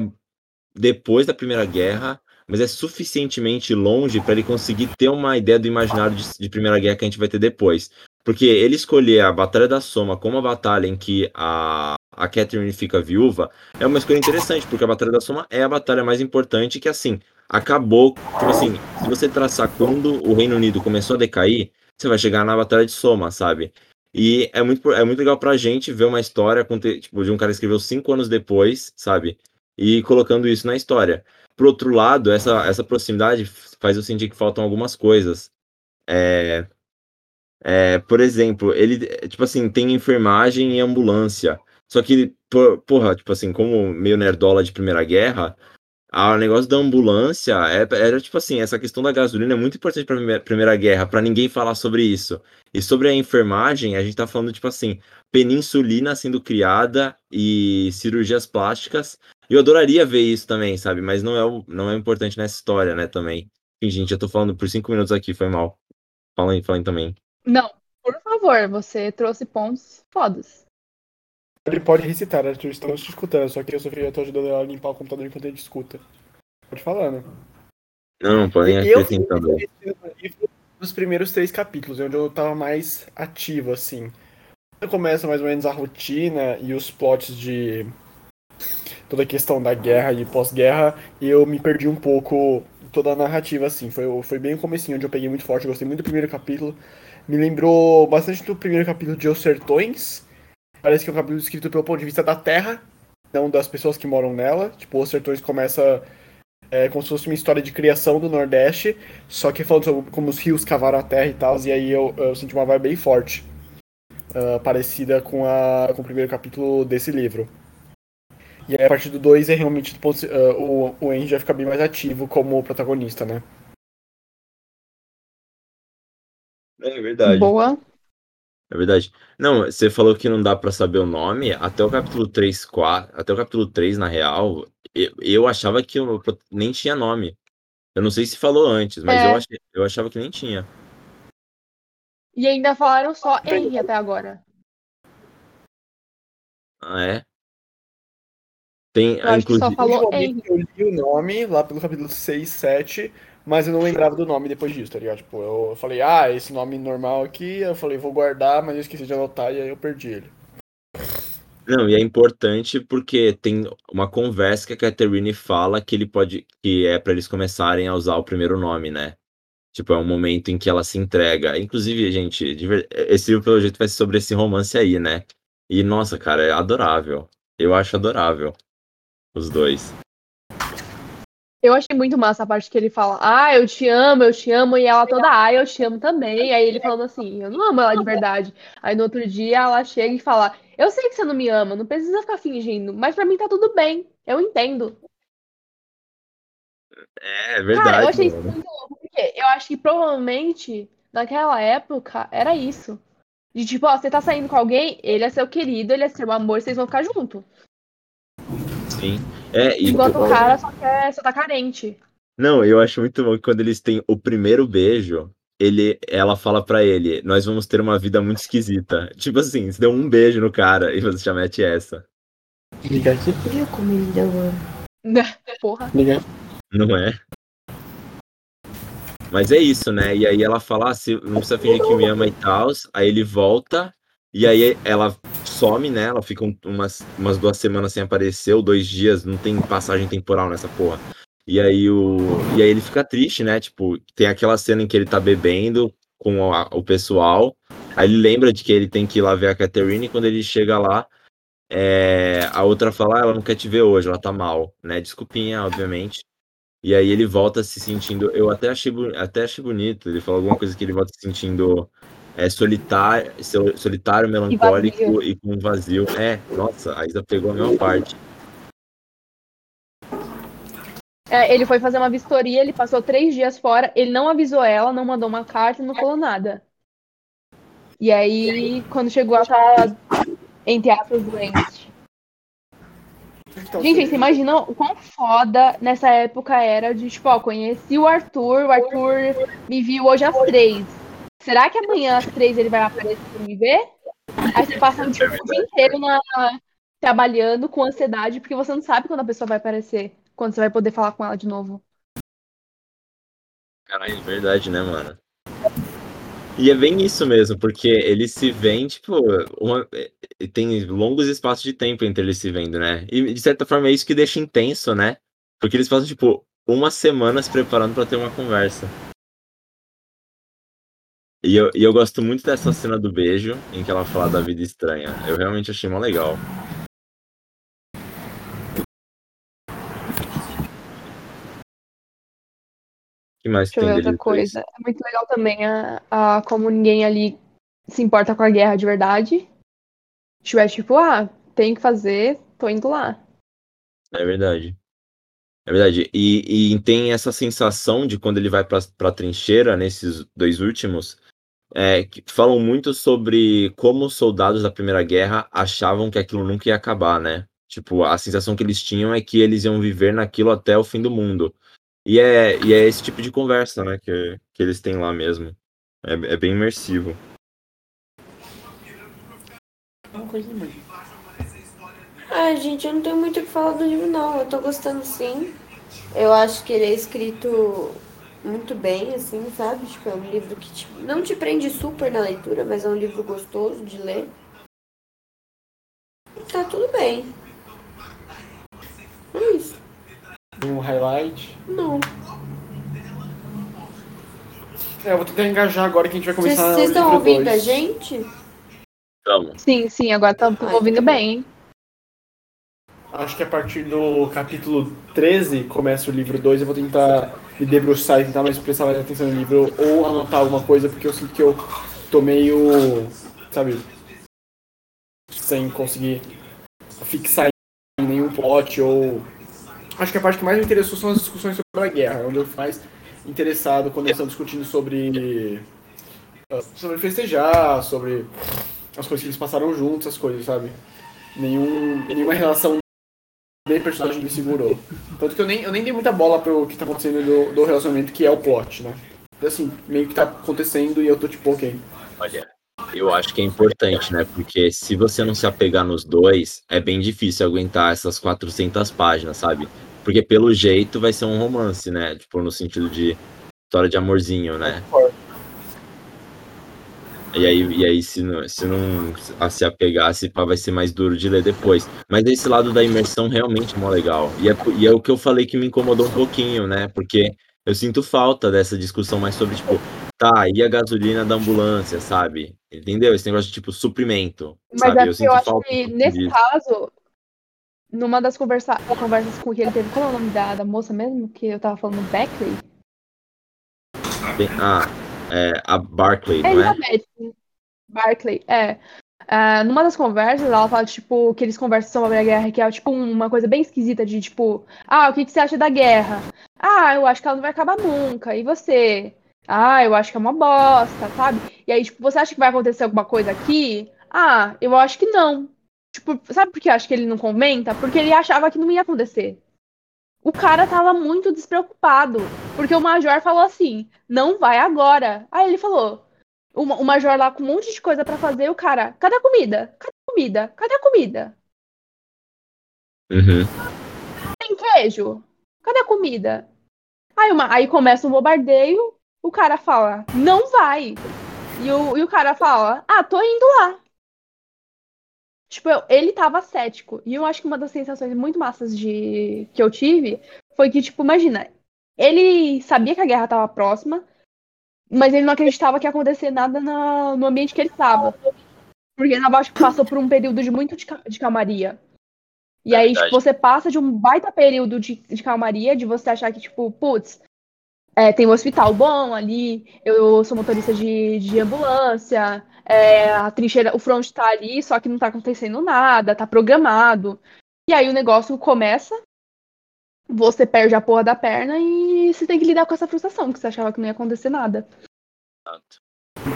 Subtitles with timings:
[0.75, 5.67] depois da Primeira Guerra, mas é suficientemente longe para ele conseguir ter uma ideia do
[5.67, 7.89] imaginário de, de Primeira Guerra que a gente vai ter depois.
[8.23, 12.73] Porque ele escolher a Batalha da Soma como a batalha em que a, a Catherine
[12.73, 16.19] fica viúva é uma escolha interessante, porque a Batalha da Soma é a batalha mais
[16.19, 18.13] importante que, assim, acabou.
[18.13, 22.43] Tipo assim, se você traçar quando o Reino Unido começou a decair, você vai chegar
[22.43, 23.71] na Batalha de Soma, sabe?
[24.13, 26.65] E é muito, é muito legal pra gente ver uma história
[26.99, 29.37] tipo, de um cara que escreveu cinco anos depois, sabe?
[29.77, 31.23] E colocando isso na história.
[31.55, 33.45] Por outro lado, essa, essa proximidade
[33.79, 35.51] faz eu sentir que faltam algumas coisas.
[36.09, 36.65] É,
[37.63, 41.59] é, por exemplo, ele, tipo assim, tem enfermagem e ambulância.
[41.91, 45.55] Só que, por- porra, tipo assim, como meio nerdola de Primeira Guerra,
[46.13, 50.05] o negócio da ambulância é- era, tipo assim, essa questão da gasolina é muito importante
[50.05, 52.41] pra Primeira, Primeira Guerra, pra ninguém falar sobre isso.
[52.73, 54.99] E sobre a enfermagem, a gente tá falando, tipo assim,
[55.31, 59.17] penicilina sendo criada e cirurgias plásticas.
[59.49, 61.01] Eu adoraria ver isso também, sabe?
[61.01, 63.49] Mas não é, o- não é importante nessa história, né, também.
[63.81, 65.77] Enfim, gente, eu tô falando por cinco minutos aqui, foi mal.
[66.35, 67.15] Falem, falem também.
[67.45, 67.71] Não,
[68.03, 70.66] por favor, você trouxe pontos fodas.
[71.67, 74.61] Ele pode recitar, Arthur, estamos te escutando, só que eu, Sofia, eu tô ajudando ela
[74.61, 75.99] a limpar o computador enquanto ele escuta.
[76.69, 77.23] Pode falar, né?
[78.23, 78.93] Não, podem aí.
[80.79, 84.11] nos primeiros três capítulos, onde eu tava mais ativo, assim.
[84.79, 87.85] Quando começa mais ou menos a rotina e os plots de
[89.09, 93.65] toda a questão da guerra e pós-guerra, eu me perdi um pouco toda a narrativa,
[93.65, 93.91] assim.
[93.91, 96.75] Foi, foi bem o comecinho onde eu peguei muito forte, gostei muito do primeiro capítulo.
[97.27, 100.26] Me lembrou bastante do primeiro capítulo de Os Sertões.
[100.81, 102.81] Parece que é um capítulo escrito pelo ponto de vista da Terra,
[103.33, 104.69] não das pessoas que moram nela.
[104.77, 106.03] Tipo, Os Sertões começa
[106.69, 110.29] é, como se fosse uma história de criação do Nordeste, só que falando sobre como
[110.29, 112.95] os rios cavaram a terra e tal, e aí eu, eu senti uma vibe bem
[112.95, 113.43] forte,
[114.31, 117.47] uh, parecida com, a, com o primeiro capítulo desse livro.
[118.67, 121.65] E aí, a partir do 2 é realmente uh, o, o Andy já fica bem
[121.65, 123.41] mais ativo como protagonista, né?
[126.81, 127.39] É verdade.
[127.39, 127.77] Boa.
[128.69, 129.11] É verdade.
[129.39, 131.53] Não, você falou que não dá pra saber o nome.
[131.53, 135.97] Até o capítulo 3, 4, até o capítulo 3, na real, eu, eu achava que
[135.99, 136.21] eu
[136.51, 137.37] nem tinha nome.
[137.95, 139.25] Eu não sei se falou antes, mas É.
[139.27, 140.65] eu, achei, eu achava que nem tinha.
[142.35, 144.43] E ainda falaram só Henry até agora.
[146.81, 147.23] Ah, é?
[148.93, 149.75] Tem, Eu acho que só inclusive.
[149.75, 150.41] falou Henry.
[150.45, 153.13] Eu li o nome lá pelo capítulo 6, 7,
[153.47, 155.19] mas eu não lembrava do nome depois disso, tá ligado?
[155.19, 159.05] Tipo, eu falei, ah, esse nome normal aqui, eu falei, vou guardar, mas eu esqueci
[159.05, 160.31] de anotar e aí eu perdi ele.
[161.65, 166.45] Não, e é importante porque tem uma conversa que a Catherine fala que ele pode.
[166.61, 169.15] que é pra eles começarem a usar o primeiro nome, né?
[169.73, 171.57] Tipo, é um momento em que ela se entrega.
[171.57, 172.45] Inclusive, gente,
[172.91, 175.23] esse livro, pelo jeito, vai ser sobre esse romance aí, né?
[175.69, 177.29] E, nossa, cara, é adorável.
[177.57, 178.53] Eu acho adorável.
[179.35, 179.93] Os dois.
[181.67, 184.49] Eu achei muito massa a parte que ele fala, ah, eu te amo, eu te
[184.51, 186.53] amo, e ela toda, ah, eu te amo também.
[186.53, 188.53] Aí ele falando assim, eu não amo ela de verdade.
[188.81, 191.75] Aí no outro dia ela chega e fala, eu sei que você não me ama,
[191.75, 194.97] não precisa ficar fingindo, mas pra mim tá tudo bem, eu entendo.
[197.19, 198.07] É, é Cara, eu verdade.
[198.07, 202.97] achei isso muito louco, porque eu acho que provavelmente naquela época era isso.
[203.53, 206.31] De tipo, ó, você tá saindo com alguém, ele é seu querido, ele é seu
[206.31, 207.43] amor, vocês vão ficar junto.
[208.89, 209.17] Sim.
[209.53, 211.97] É, e Enquanto o cara só quer, só tá carente.
[212.37, 216.63] Não, eu acho muito bom que quando eles têm o primeiro beijo, ele, ela fala
[216.63, 219.09] pra ele, nós vamos ter uma vida muito esquisita.
[219.15, 222.05] Tipo assim, você deu um beijo no cara e você já mete essa.
[222.83, 223.31] Liga aqui.
[223.49, 224.29] Viu como ele deu?
[225.59, 225.89] Porra.
[225.95, 226.19] Liga.
[226.71, 227.17] Não é?
[229.31, 230.15] Mas é isso, né?
[230.15, 232.69] E aí ela fala, ah, se- não precisa fingir que me ama e tal.
[232.93, 233.93] Aí ele volta,
[234.33, 235.15] e aí ela
[235.57, 236.03] some, né?
[236.03, 240.07] Ela fica um- umas, umas duas semanas sem aparecer, ou dois dias, não tem passagem
[240.07, 240.99] temporal nessa porra.
[241.47, 242.17] E aí, o,
[242.57, 243.59] e aí ele fica triste, né?
[243.59, 247.55] Tipo, tem aquela cena em que ele tá bebendo com a- o pessoal.
[247.95, 250.25] Aí ele lembra de que ele tem que ir lá ver a Catherine, e quando
[250.25, 251.07] ele chega lá,
[251.69, 255.01] é, a outra fala, ah, ela não quer te ver hoje, ela tá mal, né?
[255.01, 256.23] Desculpinha, obviamente.
[256.83, 258.29] E aí ele volta se sentindo.
[258.31, 260.09] Eu até achei, até achei bonito.
[260.09, 261.89] Ele falou alguma coisa que ele volta se sentindo
[262.37, 265.23] é, solitário, sol- solitário, melancólico vazio.
[265.23, 266.05] e, com vazio.
[266.17, 268.15] É, nossa, a Isa pegou a mesma parte.
[271.29, 274.93] É, ele foi fazer uma vistoria, ele passou três dias fora, ele não avisou ela,
[274.93, 276.63] não mandou uma carta, não falou nada.
[277.99, 279.97] E aí, quando chegou, ela tava,
[280.65, 281.91] entre aspas, doente.
[283.81, 288.65] Gente, você imagina o quão foda nessa época era de, tipo, ó, conheci o Arthur,
[288.65, 290.85] o Arthur me viu hoje às três.
[291.41, 293.79] Será que amanhã às três ele vai aparecer pra me ver?
[294.55, 296.19] Aí você passa o dia inteiro na-
[296.99, 300.69] trabalhando com ansiedade, porque você não sabe quando a pessoa vai aparecer, quando você vai
[300.69, 301.83] poder falar com ela de novo.
[303.85, 305.17] Caralho, é verdade, né, mano?
[306.59, 309.15] E é bem isso mesmo, porque eles se veem, tipo,
[309.61, 309.87] uma-
[310.51, 313.05] tem longos espaços de tempo entre eles se vendo, né?
[313.11, 315.17] E de certa forma é isso que deixa intenso, né?
[315.61, 318.87] Porque eles passam, tipo, uma semana se preparando pra ter uma conversa.
[321.47, 324.41] E eu, e eu gosto muito dessa cena do beijo, em que ela fala da
[324.41, 325.07] vida estranha.
[325.25, 326.35] Eu realmente achei mó legal.
[333.39, 334.59] Que mais Deixa eu tem outra coisa.
[334.59, 337.39] É muito legal também a, a como ninguém ali
[337.87, 339.49] se importa com a guerra de verdade.
[340.43, 343.25] Tiver tipo, ah, tem que fazer, tô indo lá.
[344.11, 344.75] É verdade.
[345.65, 346.09] É verdade.
[346.13, 351.17] E, e tem essa sensação de quando ele vai pra, pra trincheira, nesses dois últimos,
[351.73, 356.69] é, que falam muito sobre como os soldados da Primeira Guerra achavam que aquilo nunca
[356.69, 357.47] ia acabar, né?
[357.67, 361.01] Tipo, a sensação que eles tinham é que eles iam viver naquilo até o fim
[361.01, 361.53] do mundo.
[362.05, 365.55] E é, e é esse tipo de conversa, né, que, que eles têm lá mesmo.
[366.05, 367.15] É, é bem imersivo.
[370.13, 370.49] uma coisa.
[372.29, 374.39] Ah, gente, eu não tenho muito o que falar do livro, não.
[374.39, 375.53] Eu tô gostando sim.
[376.15, 377.91] Eu acho que ele é escrito
[378.43, 379.85] muito bem, assim, sabe?
[379.85, 382.95] Tipo, é um livro que te- não te prende super na leitura, mas é um
[382.95, 384.29] livro gostoso de ler.
[386.51, 387.25] Tá tudo bem.
[389.33, 389.75] É isso.
[390.65, 391.57] Um highlight.
[391.67, 391.99] Não.
[395.05, 397.13] É, eu vou tentar engajar agora que a gente vai Vocês começar vocês o estão
[397.13, 397.63] ouvindo a dois.
[397.63, 398.25] gente?
[399.21, 401.45] Então, Sim, sim, agora estamos Ai, ouvindo tá bem, hein?
[403.11, 406.61] Acho que a partir do capítulo 13 começa o livro 2.
[406.61, 410.39] Eu vou tentar me debruçar e tentar mais prestar mais atenção no livro ou anotar
[410.39, 411.55] alguma coisa, porque eu sinto que eu
[412.11, 413.07] tô meio,
[413.51, 413.79] sabe,
[415.31, 416.21] sem conseguir
[417.03, 417.47] fixar
[417.99, 419.21] em nenhum plot ou.
[419.97, 422.37] Acho que a parte que mais me interessou são as discussões sobre a guerra, onde
[422.37, 422.79] eu mais
[423.25, 425.61] interessado quando eles estão discutindo sobre.
[426.51, 428.25] ah, sobre festejar, sobre
[428.95, 430.71] as coisas que eles passaram juntos, essas coisas, sabe?
[431.35, 432.77] Nenhum, nenhuma relação
[433.67, 434.77] nem personagem me segurou.
[435.19, 437.65] Tanto que eu nem, eu nem dei muita bola pro que tá acontecendo do, do
[437.65, 438.95] relacionamento, que é o plot, né?
[439.37, 441.75] Então, assim, meio que tá acontecendo e eu tô tipo, ok.
[442.19, 442.47] olha,
[442.93, 444.25] eu acho que é importante, né?
[444.33, 449.37] Porque se você não se apegar nos dois, é bem difícil aguentar essas 400 páginas,
[449.37, 449.67] sabe?
[450.03, 452.15] Porque pelo jeito vai ser um romance, né?
[452.15, 453.17] Tipo, no sentido de
[453.65, 454.81] história de amorzinho, né?
[457.37, 458.77] E aí, e aí se não, se não
[459.39, 461.87] a- se apegasse, pá, vai ser mais duro de ler depois.
[462.09, 464.31] Mas esse lado da imersão realmente é mó legal.
[464.39, 466.87] E é, e é o que eu falei que me incomodou um pouquinho, né?
[466.87, 467.31] Porque
[467.65, 469.73] eu sinto falta dessa discussão mais sobre, tipo,
[470.17, 472.55] tá, e a gasolina da ambulância, sabe?
[472.71, 473.13] Entendeu?
[473.13, 475.01] Esse negócio de, tipo, suprimento, Mas sabe?
[475.01, 476.33] é Eu sinto eu acho falta que nesse disso.
[476.33, 476.91] caso,
[477.91, 480.93] numa das conversa conversas com que ele teve, qual é o nome da, da moça
[480.93, 481.29] mesmo?
[481.29, 482.57] Que eu tava falando, Beckley?
[484.37, 484.81] Bem- Ah,
[485.31, 486.75] é, a Barclay, É não é?
[487.89, 488.77] Barclay, é.
[489.27, 492.71] Ah, numa das conversas, ela fala, tipo, que eles conversam sobre a guerra, que é,
[492.71, 496.21] tipo, uma coisa bem esquisita de, tipo, ah, o que, que você acha da guerra?
[496.57, 498.35] Ah, eu acho que ela não vai acabar nunca.
[498.35, 499.13] E você?
[499.47, 501.39] Ah, eu acho que é uma bosta, sabe?
[501.67, 503.91] E aí, tipo, você acha que vai acontecer alguma coisa aqui?
[504.09, 505.49] Ah, eu acho que não.
[505.93, 507.73] Tipo, sabe por que eu acho que ele não comenta?
[507.75, 509.41] Porque ele achava que não ia acontecer.
[510.27, 512.19] O cara tava muito despreocupado.
[512.57, 515.25] Porque o Major falou assim: não vai agora.
[515.31, 516.05] Aí ele falou:
[516.53, 519.21] o, o Major lá com um monte de coisa pra fazer, o cara, cadê a
[519.21, 519.73] comida?
[519.79, 520.47] Cadê a comida?
[520.49, 521.37] Cadê a comida?
[523.09, 523.45] Uhum.
[524.37, 525.23] Tem queijo?
[525.63, 526.49] Cadê a comida?
[527.15, 530.93] Aí, uma, aí começa um bombardeio, o cara fala, não vai.
[531.63, 533.79] E o, e o cara fala, ah, tô indo lá.
[535.49, 537.01] Tipo, eu- ele tava cético.
[537.05, 540.19] E eu acho que uma das sensações muito massas de, que eu tive
[540.55, 541.47] foi que, tipo, imagina,
[541.97, 544.03] ele sabia que a guerra tava próxima,
[544.89, 548.13] mas ele não acreditava que ia acontecer nada na- no ambiente que ele tava.
[548.97, 551.79] Porque acho que passou por um período de muito de, de calmaria.
[552.65, 556.09] E É aí, tipo, você passa de um baita período de, de calmaria, de você
[556.09, 557.21] achar que, tipo, putz,
[557.95, 563.75] é, tem um hospital bom ali, eu sou motorista de, de ambulância, é, a trincheira,
[563.75, 567.19] o front tá ali, só que não tá acontecendo nada, tá programado.
[567.69, 568.93] E aí o negócio começa,
[570.07, 573.39] você perde a porra da perna e você tem que lidar com essa frustração, que
[573.39, 574.67] você achava que não ia acontecer nada.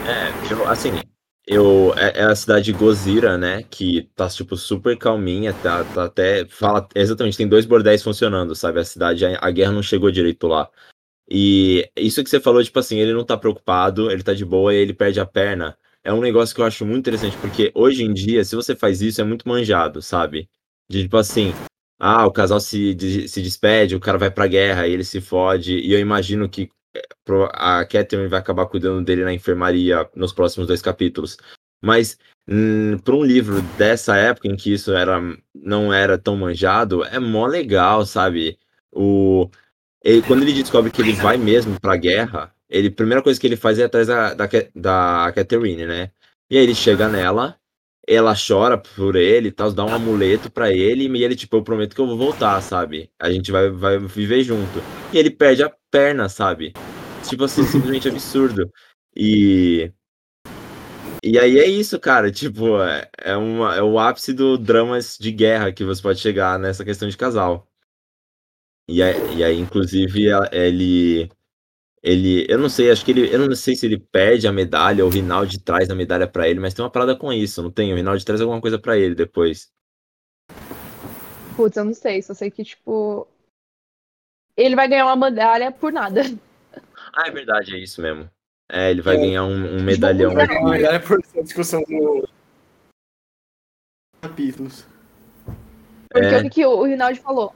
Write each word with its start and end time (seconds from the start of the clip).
É, 0.06 0.70
assim, 0.70 0.90
eu, 1.46 1.92
é, 1.98 2.20
é 2.20 2.24
a 2.24 2.34
cidade 2.34 2.66
de 2.66 2.72
Gozira, 2.72 3.36
né, 3.36 3.62
que 3.64 4.10
tá, 4.14 4.28
tipo, 4.28 4.56
super 4.56 4.96
calminha, 4.96 5.52
tá, 5.52 5.84
tá 5.84 6.04
até, 6.04 6.46
fala, 6.46 6.88
exatamente, 6.94 7.36
tem 7.36 7.48
dois 7.48 7.66
bordéis 7.66 8.02
funcionando, 8.02 8.54
sabe, 8.54 8.80
a 8.80 8.84
cidade, 8.84 9.26
a, 9.26 9.38
a 9.40 9.50
guerra 9.50 9.72
não 9.72 9.82
chegou 9.82 10.10
direito 10.10 10.46
lá. 10.46 10.70
E 11.28 11.90
isso 11.96 12.22
que 12.24 12.30
você 12.30 12.40
falou, 12.40 12.62
tipo 12.62 12.78
assim, 12.78 12.98
ele 12.98 13.12
não 13.12 13.24
tá 13.24 13.36
preocupado, 13.36 14.10
ele 14.10 14.22
tá 14.22 14.32
de 14.32 14.44
boa 14.44 14.74
e 14.74 14.78
ele 14.78 14.94
perde 14.94 15.20
a 15.20 15.26
perna, 15.26 15.76
é 16.04 16.12
um 16.12 16.20
negócio 16.20 16.54
que 16.54 16.60
eu 16.60 16.64
acho 16.66 16.84
muito 16.84 17.00
interessante, 17.00 17.36
porque 17.38 17.70
hoje 17.74 18.02
em 18.04 18.12
dia, 18.12 18.44
se 18.44 18.56
você 18.56 18.74
faz 18.74 19.00
isso, 19.02 19.20
é 19.20 19.24
muito 19.24 19.48
manjado, 19.48 20.02
sabe? 20.02 20.48
De, 20.90 21.02
tipo 21.02 21.16
assim, 21.16 21.52
ah, 21.98 22.26
o 22.26 22.32
casal 22.32 22.60
se, 22.60 22.94
de- 22.94 23.28
se 23.28 23.40
despede, 23.42 23.94
o 23.94 24.00
cara 24.00 24.18
vai 24.18 24.30
pra 24.30 24.46
guerra 24.46 24.86
e 24.88 24.92
ele 24.92 25.04
se 25.04 25.20
fode, 25.20 25.78
e 25.78 25.92
eu 25.92 26.00
imagino 26.00 26.48
que 26.48 26.68
pro- 27.24 27.48
a 27.52 27.84
Catherine 27.84 28.28
vai 28.28 28.40
acabar 28.40 28.66
cuidando 28.66 29.04
dele 29.04 29.24
na 29.24 29.32
enfermaria 29.32 30.08
nos 30.14 30.32
próximos 30.32 30.66
dois 30.66 30.82
capítulos. 30.82 31.36
Mas 31.80 32.18
hum, 32.48 32.98
para 32.98 33.14
um 33.14 33.24
livro 33.24 33.60
dessa 33.78 34.16
época 34.16 34.48
em 34.48 34.56
que 34.56 34.72
isso 34.72 34.92
era, 34.92 35.20
não 35.54 35.92
era 35.92 36.18
tão 36.18 36.36
manjado, 36.36 37.04
é 37.04 37.18
mó 37.18 37.46
legal, 37.46 38.04
sabe? 38.06 38.58
O, 38.92 39.48
ele- 40.04 40.22
quando 40.22 40.42
ele 40.42 40.52
descobre 40.52 40.90
que 40.90 41.00
ele 41.02 41.12
vai 41.12 41.36
mesmo 41.36 41.80
pra 41.80 41.96
guerra, 41.96 42.54
ele, 42.72 42.88
a 42.88 42.92
primeira 42.92 43.22
coisa 43.22 43.38
que 43.38 43.46
ele 43.46 43.56
faz 43.56 43.78
é 43.78 43.84
atrás 43.84 44.06
da, 44.08 44.34
da, 44.34 44.48
da 44.74 45.32
Catherine, 45.34 45.86
né? 45.86 46.10
E 46.50 46.56
aí 46.56 46.64
ele 46.64 46.74
chega 46.74 47.08
nela, 47.08 47.58
ela 48.08 48.34
chora 48.34 48.78
por 48.78 49.14
ele 49.14 49.48
e 49.48 49.52
tal, 49.52 49.70
dá 49.72 49.84
um 49.84 49.94
amuleto 49.94 50.50
pra 50.50 50.72
ele, 50.72 51.06
e 51.06 51.24
ele, 51.24 51.36
tipo, 51.36 51.56
eu 51.56 51.62
prometo 51.62 51.94
que 51.94 52.00
eu 52.00 52.06
vou 52.06 52.16
voltar, 52.16 52.60
sabe? 52.62 53.10
A 53.18 53.30
gente 53.30 53.52
vai, 53.52 53.70
vai 53.70 53.98
viver 53.98 54.42
junto. 54.42 54.80
E 55.12 55.18
ele 55.18 55.30
perde 55.30 55.62
a 55.62 55.72
perna, 55.90 56.28
sabe? 56.28 56.72
Tipo 57.28 57.44
assim, 57.44 57.62
simplesmente 57.64 58.08
absurdo. 58.08 58.70
E. 59.14 59.92
E 61.22 61.38
aí 61.38 61.58
é 61.58 61.66
isso, 61.66 62.00
cara. 62.00 62.32
Tipo, 62.32 62.80
é, 62.82 63.08
é, 63.18 63.36
uma, 63.36 63.76
é 63.76 63.82
o 63.82 63.98
ápice 63.98 64.32
do 64.32 64.58
dramas 64.58 65.16
de 65.20 65.30
guerra 65.30 65.72
que 65.72 65.84
você 65.84 66.02
pode 66.02 66.18
chegar 66.20 66.58
nessa 66.58 66.84
questão 66.84 67.08
de 67.08 67.16
casal. 67.16 67.68
E 68.88 69.02
aí, 69.02 69.36
e 69.36 69.44
aí 69.44 69.58
inclusive, 69.58 70.24
ele. 70.50 71.30
Ele. 72.02 72.44
Eu 72.48 72.58
não 72.58 72.68
sei, 72.68 72.90
acho 72.90 73.04
que 73.04 73.12
ele. 73.12 73.32
Eu 73.32 73.38
não 73.38 73.54
sei 73.54 73.76
se 73.76 73.86
ele 73.86 73.98
perde 73.98 74.48
a 74.48 74.52
medalha 74.52 75.04
ou 75.04 75.10
o 75.10 75.12
Rinaldi 75.12 75.60
traz 75.62 75.88
a 75.88 75.94
medalha 75.94 76.26
pra 76.26 76.48
ele, 76.48 76.58
mas 76.58 76.74
tem 76.74 76.84
uma 76.84 76.90
parada 76.90 77.14
com 77.16 77.32
isso, 77.32 77.62
não 77.62 77.70
tem? 77.70 77.92
O 77.92 77.96
Rinaldi 77.96 78.24
traz 78.24 78.40
alguma 78.40 78.60
coisa 78.60 78.78
pra 78.78 78.96
ele 78.98 79.14
depois. 79.14 79.70
Putz, 81.56 81.76
eu 81.76 81.84
não 81.84 81.94
sei, 81.94 82.20
só 82.22 82.34
sei 82.34 82.50
que, 82.50 82.64
tipo. 82.64 83.28
Ele 84.56 84.74
vai 84.74 84.88
ganhar 84.88 85.06
uma 85.06 85.16
medalha 85.30 85.70
por 85.72 85.92
nada. 85.92 86.22
Ah, 87.14 87.28
é 87.28 87.30
verdade, 87.30 87.74
é 87.76 87.78
isso 87.78 88.00
mesmo. 88.00 88.30
É, 88.70 88.90
ele 88.90 89.02
vai 89.02 89.16
É. 89.16 89.18
ganhar 89.18 89.44
um, 89.44 89.76
um 89.76 89.82
medalhão 89.82 90.32
aqui. 90.38 90.54
Ah, 90.86 90.94
é 90.94 90.98
por 90.98 91.20
essa 91.22 91.42
discussão 91.42 91.82
do. 91.82 92.26
capítulos. 94.22 94.86
Porque 96.10 96.26
É. 96.26 96.38
o 96.38 96.42
que, 96.44 96.48
que 96.50 96.64
o 96.64 96.82
Rinaldi 96.84 97.20
falou? 97.20 97.54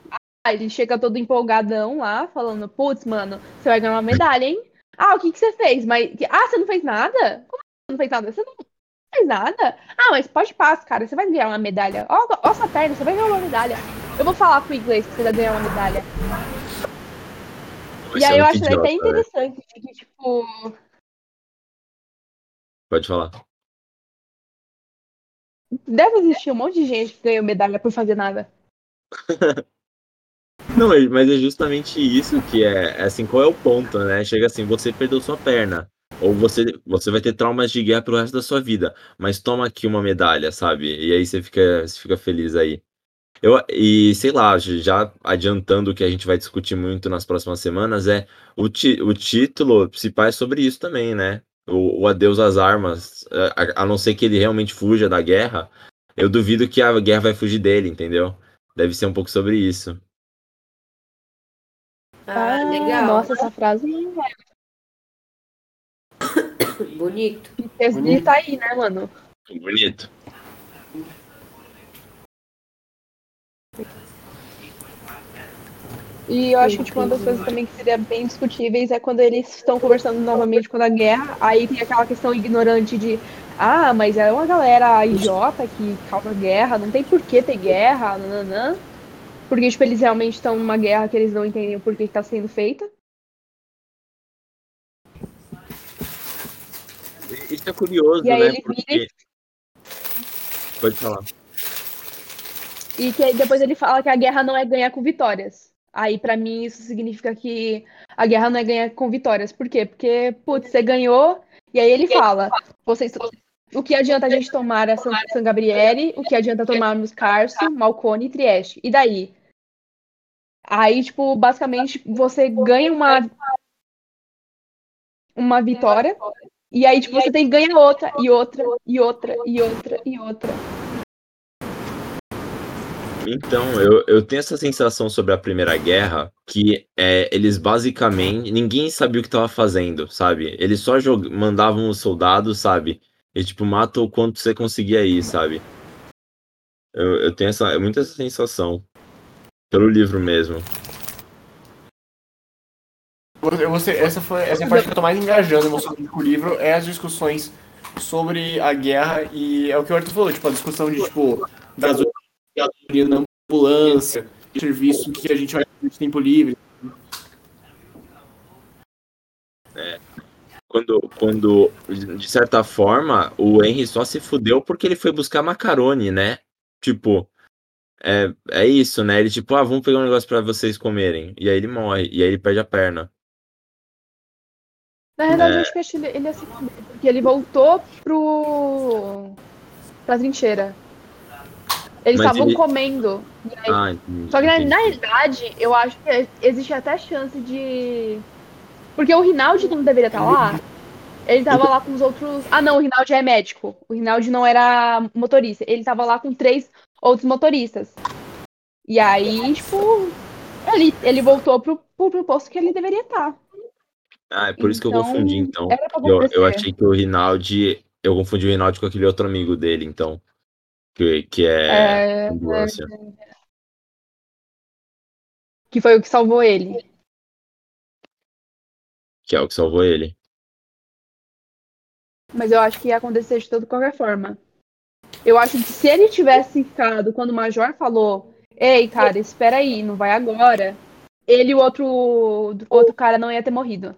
Ele 0.53 0.69
chega 0.71 0.99
todo 0.99 1.19
empolgadão 1.19 1.99
lá, 1.99 2.29
falando, 2.29 2.69
putz, 2.69 3.05
mano, 3.05 3.41
você 3.61 3.69
vai 3.69 3.81
ganhar 3.81 3.95
uma 3.95 4.03
medalha, 4.03 4.45
hein? 4.45 4.63
Ah, 4.97 5.15
o 5.15 5.21
que, 5.21 5.33
que 5.33 5.39
você 5.39 5.53
fez? 5.53 5.85
Mas. 5.85 6.11
Ah, 6.31 6.49
você 6.49 6.57
não 6.57 6.67
fez 6.67 6.83
nada? 6.83 7.45
Como 7.49 7.63
assim 7.63 7.87
você 7.87 7.93
não 7.93 7.99
fez 7.99 8.11
nada? 8.11 8.33
Você 8.33 8.43
não 8.43 8.55
fez 9.15 9.27
nada? 9.27 9.79
Ah, 9.97 10.11
mas 10.11 10.27
pode 10.27 10.55
passar, 10.55 10.87
cara. 10.87 11.07
Você 11.07 11.15
vai 11.15 11.31
ganhar 11.31 11.49
uma 11.49 11.59
medalha. 11.59 12.07
Ó, 12.09 12.27
ó 12.43 12.55
sua 12.55 12.69
perna, 12.69 12.95
você 12.95 13.05
vai 13.05 13.15
ganhar 13.15 13.27
uma 13.27 13.41
medalha. 13.41 13.77
Eu 14.19 14.25
vou 14.25 14.35
falar 14.35 14.63
pro 14.63 14.75
inglês 14.75 15.07
que 15.07 15.13
você 15.13 15.23
vai 15.23 15.33
ganhar 15.33 15.53
uma 15.53 15.69
medalha. 15.69 16.03
Vai 18.11 18.19
e 18.19 18.21
ser 18.21 18.27
aí 18.27 18.39
eu 18.39 18.45
muito 18.45 18.57
acho 18.57 18.65
até 18.65 18.73
idiota, 18.73 18.83
né? 18.83 18.93
interessante 18.93 19.67
que, 19.69 19.93
tipo, 19.93 20.47
Pode 22.89 23.09
falar. 23.09 23.31
deve 25.87 26.19
existir 26.19 26.51
um 26.51 26.55
monte 26.55 26.75
de 26.75 26.87
gente 26.87 27.15
que 27.15 27.23
ganhou 27.23 27.45
medalha 27.45 27.79
por 27.79 27.91
fazer 27.91 28.15
nada. 28.15 28.51
Não, 30.75 30.89
mas 31.11 31.31
é 31.31 31.39
justamente 31.39 32.01
isso 32.01 32.41
que 32.43 32.65
é, 32.65 32.97
é 32.99 33.03
assim, 33.05 33.27
qual 33.27 33.43
é 33.43 33.47
o 33.47 33.55
ponto, 33.55 33.99
né? 33.99 34.25
Chega 34.25 34.47
assim, 34.47 34.65
você 34.65 34.93
perdeu 34.93 35.21
sua 35.21 35.37
perna. 35.37 35.91
Ou 36.21 36.35
você, 36.35 36.65
você 36.85 37.11
vai 37.11 37.21
ter 37.21 37.33
traumas 37.33 37.71
de 37.71 37.83
guerra 37.83 38.03
pro 38.03 38.17
resto 38.17 38.33
da 38.35 38.43
sua 38.43 38.61
vida. 38.61 38.95
Mas 39.19 39.41
toma 39.41 39.67
aqui 39.67 39.87
uma 39.87 40.03
medalha, 40.03 40.51
sabe? 40.53 40.87
E 40.87 41.13
aí 41.13 41.27
você 41.27 41.43
fica, 41.43 41.87
você 41.87 41.99
fica 42.01 42.17
feliz 42.17 42.55
aí. 42.55 42.83
Eu, 43.43 43.63
e 43.69 44.15
sei 44.15 44.33
lá, 44.33 44.57
já 44.59 45.13
adiantando 45.23 45.91
o 45.91 45.95
que 45.95 46.03
a 46.05 46.11
gente 46.11 46.27
vai 46.27 46.39
discutir 46.39 46.75
muito 46.75 47.09
nas 47.11 47.25
próximas 47.25 47.61
semanas, 47.61 48.07
é 48.09 48.27
o, 48.57 48.69
ti, 48.69 49.01
o 49.03 49.13
título 49.13 49.89
principal 49.89 50.27
é 50.27 50.33
sobre 50.33 50.63
isso 50.63 50.81
também, 50.81 51.15
né? 51.15 51.43
O, 51.69 52.03
o 52.03 52.09
adeus 52.09 52.39
às 52.39 52.57
armas. 52.57 53.25
A, 53.57 53.83
a 53.83 53.87
não 53.87 53.99
ser 53.99 54.15
que 54.15 54.25
ele 54.25 54.39
realmente 54.39 54.73
fuja 54.75 55.09
da 55.09 55.21
guerra, 55.21 55.71
eu 56.17 56.29
duvido 56.29 56.69
que 56.69 56.81
a 56.81 56.99
guerra 57.01 57.21
vai 57.21 57.35
fugir 57.35 57.59
dele, 57.59 57.89
entendeu? 57.89 58.35
Deve 58.75 58.95
ser 58.95 59.07
um 59.07 59.13
pouco 59.13 59.31
sobre 59.31 59.57
isso. 59.59 59.99
Ah, 62.27 62.65
legal. 62.71 63.07
Nossa, 63.07 63.35
essa 63.35 63.51
frase 63.51 63.87
Bonito. 66.97 67.51
ele 67.79 68.21
tá 68.21 68.33
aí, 68.33 68.57
né, 68.57 68.75
mano? 68.75 69.09
Bonito. 69.61 70.11
E 76.29 76.53
eu 76.53 76.59
acho 76.59 76.79
que 76.79 76.85
tipo, 76.85 76.99
uma 76.99 77.09
das 77.09 77.23
coisas 77.23 77.45
também 77.45 77.67
que 77.67 77.73
seria 77.77 77.97
bem 77.97 78.27
discutíveis 78.27 78.91
é 78.91 78.99
quando 78.99 79.21
eles 79.21 79.49
estão 79.57 79.79
conversando 79.79 80.19
novamente 80.19 80.69
com 80.69 80.77
a 80.77 80.89
guerra, 80.89 81.37
aí 81.41 81.69
tem 81.69 81.81
aquela 81.81 82.05
questão 82.05 82.35
ignorante 82.35 82.99
de 82.99 83.19
ah, 83.59 83.95
mas 83.95 84.17
é 84.17 84.33
uma 84.33 84.45
galera 84.45 85.07
idiota 85.07 85.67
que 85.67 85.97
causa 86.11 86.35
guerra, 86.35 86.79
não 86.79 86.91
tem 86.91 87.05
por 87.05 87.23
que 87.23 87.41
ter 87.41 87.57
guerra, 87.57 88.19
nananã. 88.19 88.77
Porque, 89.49 89.71
tipo, 89.71 89.85
eles 89.85 90.01
realmente 90.01 90.35
estão 90.35 90.57
numa 90.57 90.77
guerra 90.77 91.09
que 91.09 91.17
eles 91.17 91.33
não 91.33 91.45
entendem 91.45 91.77
o 91.77 91.81
porquê 91.81 92.07
que 92.07 92.13
tá 92.13 92.23
sendo 92.23 92.49
feita. 92.49 92.89
Isso 97.51 97.69
é 97.69 97.73
curioso, 97.73 98.25
E 98.25 98.31
aí 98.31 98.41
né? 98.41 98.47
ele 98.47 98.63
Porque... 98.63 98.85
vira 98.89 99.07
Pode 100.81 100.97
falar. 100.97 101.25
E 102.99 103.13
que 103.13 103.23
aí 103.23 103.35
depois 103.35 103.61
ele 103.61 103.75
fala 103.75 104.03
que 104.03 104.09
a 104.09 104.17
guerra 104.17 104.43
não 104.43 104.57
é 104.57 104.65
ganhar 104.65 104.91
com 104.91 105.03
vitórias. 105.03 105.73
Aí, 105.93 106.19
pra 106.19 106.37
mim, 106.37 106.65
isso 106.65 106.83
significa 106.83 107.35
que 107.35 107.85
a 108.17 108.27
guerra 108.27 108.51
não 108.51 108.61
é 108.61 108.65
ganhar 108.65 108.91
com 108.91 109.11
vitórias. 109.11 109.53
Por 109.53 109.69
quê? 109.69 109.87
Porque, 109.87 110.35
putz, 110.45 110.71
você 110.71 110.83
ganhou, 110.83 111.43
e 111.73 111.81
aí 111.81 111.91
ele 111.91 112.07
fala, 112.07 112.51
vocês. 112.85 113.13
O 113.75 113.83
que 113.83 113.95
adianta 113.95 114.27
a 114.27 114.31
gente 114.31 114.51
tomar 114.51 114.89
a 114.89 114.97
San, 114.97 115.11
San 115.33 115.43
Gabriele? 115.43 116.15
O 116.17 116.23
que 116.23 116.35
adianta 116.35 116.65
tomarmos 116.65 117.13
Carso, 117.13 117.71
Malcone 117.71 118.27
e 118.27 118.31
Trieste? 118.31 118.81
E 118.83 118.91
daí? 118.91 119.35
Aí, 120.65 121.03
tipo, 121.03 121.35
basicamente, 121.37 122.03
você 122.05 122.49
ganha 122.49 122.93
uma 122.93 123.29
uma 125.35 125.61
vitória, 125.61 126.17
e 126.73 126.87
aí, 126.87 127.01
tipo, 127.01 127.15
você 127.15 127.31
tem 127.31 127.45
que 127.45 127.51
ganhar 127.51 127.77
outra, 127.77 128.11
e 128.19 128.31
outra, 128.31 128.65
e 128.87 128.99
outra, 128.99 129.37
e 129.45 129.61
outra, 129.61 130.01
e 130.05 130.19
outra. 130.19 130.51
Então, 133.29 133.73
eu, 133.81 134.05
eu 134.07 134.23
tenho 134.23 134.39
essa 134.39 134.57
sensação 134.57 135.11
sobre 135.11 135.35
a 135.35 135.39
Primeira 135.39 135.77
Guerra 135.77 136.33
que 136.47 136.87
é, 136.97 137.29
eles 137.33 137.59
basicamente. 137.59 138.53
Ninguém 138.53 138.89
sabia 138.89 139.21
o 139.21 139.23
que 139.23 139.29
estava 139.29 139.49
fazendo, 139.49 140.09
sabe? 140.09 140.57
Eles 140.61 140.81
só 140.81 141.01
jog... 141.01 141.29
mandavam 141.29 141.89
os 141.89 141.99
soldados, 141.99 142.59
sabe? 142.59 143.01
E 143.37 143.45
tipo, 143.45 143.67
mata 143.67 144.01
o 144.01 144.09
quanto 144.09 144.39
você 144.39 144.55
conseguir 144.55 144.97
aí, 144.97 145.23
sabe? 145.23 145.61
Eu, 146.95 147.17
eu 147.17 147.37
tenho 147.37 147.51
essa, 147.51 147.79
muita 147.79 148.01
essa 148.01 148.15
sensação. 148.15 148.83
Pelo 149.71 149.91
livro 149.91 150.19
mesmo. 150.19 150.57
Eu 153.43 153.71
gostei, 153.71 153.99
essa 153.99 154.23
foi 154.23 154.43
essa 154.43 154.65
é 154.65 154.67
a 154.67 154.71
parte 154.71 154.85
que 154.85 154.91
eu 154.91 154.95
tô 154.95 155.03
mais 155.03 155.19
engajando 155.19 155.67
emocionalmente 155.67 156.09
com 156.09 156.21
o 156.21 156.23
livro, 156.23 156.55
é 156.55 156.73
as 156.73 156.87
discussões 156.87 157.53
sobre 158.01 158.59
a 158.59 158.73
guerra 158.73 159.25
e 159.31 159.71
é 159.71 159.77
o 159.77 159.85
que 159.85 159.93
o 159.93 159.97
Arthur 159.97 160.15
falou, 160.15 160.33
tipo, 160.33 160.49
a 160.49 160.53
discussão 160.53 160.91
de, 160.91 161.05
tipo, 161.05 161.47
gasolina 161.77 163.21
na 163.21 163.25
ambulância, 163.51 164.27
serviço 164.59 165.13
que 165.13 165.31
a 165.31 165.37
gente 165.37 165.55
vai 165.55 165.65
ter 165.65 165.91
de 165.91 165.99
tempo 165.99 166.19
livre. 166.19 166.57
É. 169.75 170.01
Quando, 170.77 171.11
quando, 171.19 171.73
de 172.19 172.29
certa 172.29 172.63
forma, 172.63 173.33
o 173.39 173.65
Henry 173.65 173.87
só 173.87 174.05
se 174.05 174.21
fudeu 174.21 174.61
porque 174.61 174.87
ele 174.87 174.95
foi 174.97 175.11
buscar 175.11 175.43
macarone, 175.43 176.11
né? 176.11 176.39
Tipo, 176.83 177.27
é, 178.03 178.35
é 178.51 178.67
isso, 178.67 179.03
né? 179.03 179.19
Ele, 179.21 179.31
tipo, 179.31 179.55
ah, 179.55 179.63
vamos 179.63 179.81
pegar 179.83 179.99
um 180.01 180.05
negócio 180.05 180.29
pra 180.29 180.43
vocês 180.43 180.77
comerem. 180.77 181.35
E 181.39 181.49
aí 181.49 181.57
ele 181.57 181.67
morre, 181.67 182.11
e 182.13 182.23
aí 182.23 182.29
ele 182.29 182.39
perde 182.39 182.61
a 182.61 182.65
perna. 182.65 183.11
Na 185.19 185.29
verdade, 185.29 185.55
É. 185.55 185.57
eu 185.57 185.61
acho 185.63 185.73
que 185.73 185.97
ele, 185.97 186.07
ele 186.09 186.25
ia 186.27 186.33
se 186.35 186.45
fuder, 186.45 186.71
porque 186.91 187.09
ele 187.09 187.23
voltou 187.23 187.83
pro. 188.05 189.31
pra 190.05 190.19
trincheira. 190.19 190.77
Eles 192.05 192.21
Mas 192.21 192.27
estavam 192.27 192.49
ele- 192.49 192.55
comendo. 192.57 193.25
Aí- 193.57 193.73
Ah, 193.73 193.91
entendi, 193.93 194.31
Só 194.31 194.41
que 194.41 194.47
na, 194.47 194.57
entendi. 194.57 194.69
na 194.71 194.77
realidade, 194.77 195.57
eu 195.59 195.75
acho 195.75 195.97
que 196.01 196.29
existe 196.43 196.73
até 196.75 196.99
chance 196.99 197.41
de. 197.41 198.19
Porque 198.97 199.15
o 199.15 199.21
Rinaldi 199.21 199.69
não 199.69 199.85
deveria 199.85 200.09
estar 200.09 200.25
lá. 200.25 200.59
Ele 201.29 201.45
tava 201.45 201.69
lá 201.69 201.81
com 201.81 201.93
os 201.93 202.01
outros. 202.01 202.45
Ah, 202.51 202.63
não, 202.63 202.77
o 202.77 202.81
Rinaldi 202.81 203.13
é 203.13 203.21
médico. 203.21 203.77
O 203.89 203.93
Rinaldi 203.95 204.31
não 204.31 204.47
era 204.47 205.09
motorista. 205.15 205.65
Ele 205.69 205.85
tava 205.85 206.05
lá 206.05 206.19
com 206.19 206.33
três 206.33 206.71
outros 207.03 207.25
motoristas. 207.25 207.95
E 208.89 208.99
aí, 208.99 209.53
tipo. 209.53 209.77
Ele, 210.73 210.95
ele 211.03 211.23
voltou 211.23 211.61
pro, 211.61 211.81
pro, 211.97 212.11
pro 212.11 212.25
posto 212.25 212.51
que 212.51 212.59
ele 212.59 212.73
deveria 212.73 213.03
estar. 213.03 213.37
Ah, 214.31 214.49
é 214.49 214.53
por 214.53 214.71
isso 214.71 214.81
que 214.81 214.87
eu 214.87 214.91
Então, 214.91 215.05
confundi, 215.05 215.37
então. 215.37 215.69
Eu, 216.05 216.29
eu 216.33 216.47
achei 216.47 216.73
que 216.73 216.85
o 216.85 216.91
Rinaldi. 216.93 217.85
Eu 218.03 218.15
confundi 218.17 218.47
o 218.47 218.51
Rinaldi 218.51 218.81
com 218.81 218.87
aquele 218.87 219.07
outro 219.07 219.27
amigo 219.27 219.57
dele, 219.57 219.85
então. 219.85 220.21
Que, 220.95 221.25
que 221.25 221.47
é, 221.47 221.67
É, 221.67 222.29
ambulância. 222.29 222.87
que 225.71 225.81
foi 225.81 225.97
o 225.99 226.01
que 226.01 226.09
salvou 226.09 226.43
ele. 226.43 226.85
Que 229.27 229.37
é 229.37 229.41
o 229.41 229.49
que 229.49 229.55
salvou 229.55 229.85
ele. 229.85 230.17
Mas 232.33 232.53
eu 232.53 232.61
acho 232.61 232.81
que 232.81 232.89
ia 232.89 232.97
acontecer 232.97 233.39
de 233.39 233.51
toda 233.51 233.67
qualquer 233.67 233.95
forma. 233.95 234.39
Eu 235.25 235.39
acho 235.39 235.59
que 235.59 235.65
se 235.65 235.89
ele 235.89 236.09
tivesse 236.09 236.63
ficado 236.63 237.13
quando 237.13 237.31
o 237.31 237.35
Major 237.35 237.75
falou, 237.75 238.35
ei, 238.57 238.89
cara, 238.89 239.19
espera 239.19 239.57
aí, 239.57 239.83
não 239.83 239.97
vai 239.97 240.13
agora, 240.13 240.77
ele 241.27 241.51
e 241.51 241.55
o 241.55 241.59
outro, 241.59 241.87
outro 242.71 242.95
cara 242.95 243.19
não 243.19 243.31
ia 243.31 243.43
ter 243.43 243.51
morrido. 243.51 243.97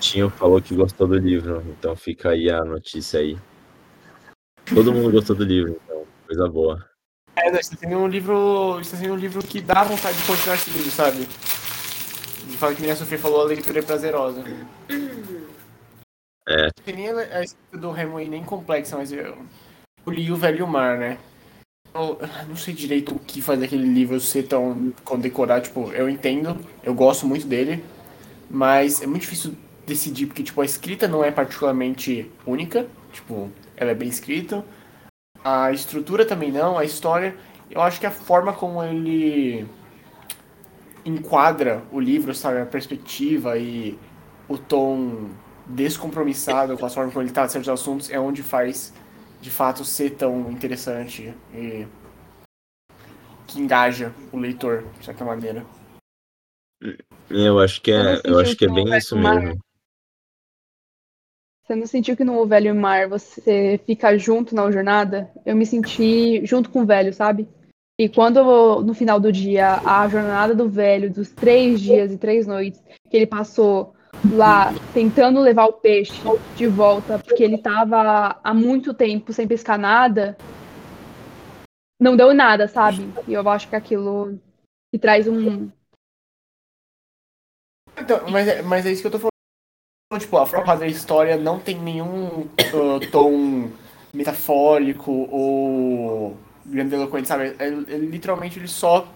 Vitinho 0.00 0.30
falou 0.30 0.62
que 0.62 0.74
gostou 0.74 1.06
do 1.06 1.18
livro, 1.18 1.62
então 1.68 1.94
fica 1.94 2.30
aí 2.30 2.50
a 2.50 2.64
notícia 2.64 3.20
aí. 3.20 3.36
Todo 4.74 4.94
mundo 4.94 5.12
gostou 5.12 5.36
do 5.36 5.44
livro, 5.44 5.78
então, 5.84 6.06
coisa 6.26 6.48
boa. 6.48 6.82
É, 7.36 7.50
não, 7.50 7.60
está 7.60 7.76
sendo 7.76 7.98
um 7.98 8.08
livro. 8.08 8.80
Está 8.80 8.96
sendo 8.96 9.12
um 9.12 9.16
livro 9.16 9.42
que 9.42 9.60
dá 9.60 9.84
vontade 9.84 10.16
de 10.16 10.26
continuar 10.26 10.54
esse 10.54 10.70
livro, 10.70 10.90
sabe? 10.90 11.26
Fala 12.56 12.74
que 12.74 12.80
nem 12.80 12.90
a 12.90 12.96
Sofia 12.96 13.18
falou, 13.18 13.42
a 13.42 13.44
leitura 13.44 13.80
é 13.80 13.82
prazerosa. 13.82 14.42
É. 16.48 16.68
Que 16.82 16.92
nem 16.92 17.10
a 17.10 17.42
escrita 17.42 17.76
do 17.76 17.94
Hemingway 17.94 18.26
nem 18.26 18.42
complexa, 18.42 18.96
mas 18.96 19.12
eu, 19.12 19.36
eu 20.06 20.12
li 20.12 20.32
o 20.32 20.36
Velho 20.36 20.66
Mar, 20.66 20.96
né? 20.96 21.18
Eu 21.94 22.18
eu 22.20 22.48
não 22.48 22.56
sei 22.56 22.72
direito 22.72 23.14
o 23.14 23.18
que 23.18 23.42
faz 23.42 23.62
aquele 23.62 23.86
livro 23.86 24.18
ser 24.18 24.44
tão 24.44 24.94
condecorado, 25.04 25.64
tipo, 25.64 25.92
eu 25.92 26.08
entendo, 26.08 26.56
eu 26.82 26.94
gosto 26.94 27.26
muito 27.26 27.46
dele, 27.46 27.84
mas 28.48 29.02
é 29.02 29.06
muito 29.06 29.22
difícil 29.22 29.54
decidir, 29.90 30.26
porque, 30.26 30.42
tipo, 30.42 30.60
a 30.60 30.64
escrita 30.64 31.06
não 31.08 31.24
é 31.24 31.30
particularmente 31.30 32.30
única, 32.46 32.86
tipo, 33.12 33.50
ela 33.76 33.90
é 33.90 33.94
bem 33.94 34.08
escrita, 34.08 34.64
a 35.44 35.72
estrutura 35.72 36.24
também 36.24 36.52
não, 36.52 36.78
a 36.78 36.84
história, 36.84 37.36
eu 37.70 37.80
acho 37.82 37.98
que 37.98 38.06
a 38.06 38.10
forma 38.10 38.52
como 38.52 38.82
ele 38.82 39.66
enquadra 41.04 41.82
o 41.90 41.98
livro, 41.98 42.34
sabe, 42.34 42.60
a 42.60 42.66
perspectiva 42.66 43.58
e 43.58 43.98
o 44.48 44.56
tom 44.58 45.30
descompromissado 45.66 46.76
com 46.76 46.86
a 46.86 46.90
forma 46.90 47.12
como 47.12 47.24
ele 47.24 47.32
trata 47.32 47.48
certos 47.48 47.68
assuntos 47.68 48.10
é 48.10 48.18
onde 48.18 48.42
faz 48.42 48.92
de 49.40 49.50
fato 49.50 49.84
ser 49.84 50.10
tão 50.10 50.50
interessante 50.50 51.32
e 51.54 51.86
que 53.46 53.60
engaja 53.60 54.12
o 54.32 54.38
leitor 54.38 54.84
de 54.98 55.06
certa 55.06 55.24
maneira. 55.24 55.64
Eu 57.30 57.58
acho 57.60 57.80
que 57.80 57.92
é, 57.92 58.20
eu 58.24 58.38
acho 58.38 58.56
que 58.56 58.64
é 58.64 58.68
bem 58.68 58.96
isso 58.96 59.16
mesmo. 59.16 59.58
Você 61.70 61.76
não 61.76 61.86
sentiu 61.86 62.16
que 62.16 62.24
no 62.24 62.44
Velho 62.46 62.74
Mar 62.74 63.08
você 63.08 63.78
fica 63.86 64.18
junto 64.18 64.56
na 64.56 64.68
jornada? 64.72 65.30
Eu 65.46 65.54
me 65.54 65.64
senti 65.64 66.44
junto 66.44 66.68
com 66.68 66.82
o 66.82 66.84
velho, 66.84 67.14
sabe? 67.14 67.46
E 67.96 68.08
quando 68.08 68.82
no 68.82 68.92
final 68.92 69.20
do 69.20 69.30
dia 69.30 69.80
a 69.86 70.08
jornada 70.08 70.52
do 70.52 70.68
velho, 70.68 71.12
dos 71.12 71.30
três 71.30 71.80
dias 71.80 72.10
e 72.10 72.18
três 72.18 72.44
noites 72.44 72.82
que 73.08 73.16
ele 73.16 73.26
passou 73.28 73.94
lá 74.32 74.72
tentando 74.92 75.38
levar 75.38 75.66
o 75.66 75.74
peixe 75.74 76.20
de 76.56 76.66
volta, 76.66 77.20
porque 77.20 77.44
ele 77.44 77.54
estava 77.54 78.40
há 78.42 78.52
muito 78.52 78.92
tempo 78.92 79.32
sem 79.32 79.46
pescar 79.46 79.78
nada, 79.78 80.36
não 82.00 82.16
deu 82.16 82.34
nada, 82.34 82.66
sabe? 82.66 83.08
E 83.28 83.32
eu 83.32 83.48
acho 83.48 83.68
que 83.68 83.76
aquilo 83.76 84.40
que 84.92 84.98
traz 84.98 85.28
um. 85.28 85.70
Então, 87.96 88.28
mas, 88.28 88.48
é, 88.48 88.60
mas 88.60 88.84
é 88.84 88.90
isso 88.90 89.02
que 89.02 89.06
eu 89.06 89.12
tô 89.12 89.18
falando. 89.20 89.29
Tipo, 90.18 90.38
a 90.38 90.46
forma 90.46 90.76
da 90.76 90.88
história 90.88 91.36
não 91.36 91.60
tem 91.60 91.78
nenhum 91.78 92.26
uh, 92.74 93.00
tom 93.12 93.70
metafórico 94.12 95.28
ou 95.30 96.36
grandiloquente, 96.66 97.28
sabe? 97.28 97.54
É, 97.60 97.68
é, 97.68 97.96
literalmente 97.96 98.58
ele 98.58 98.66
só 98.66 99.06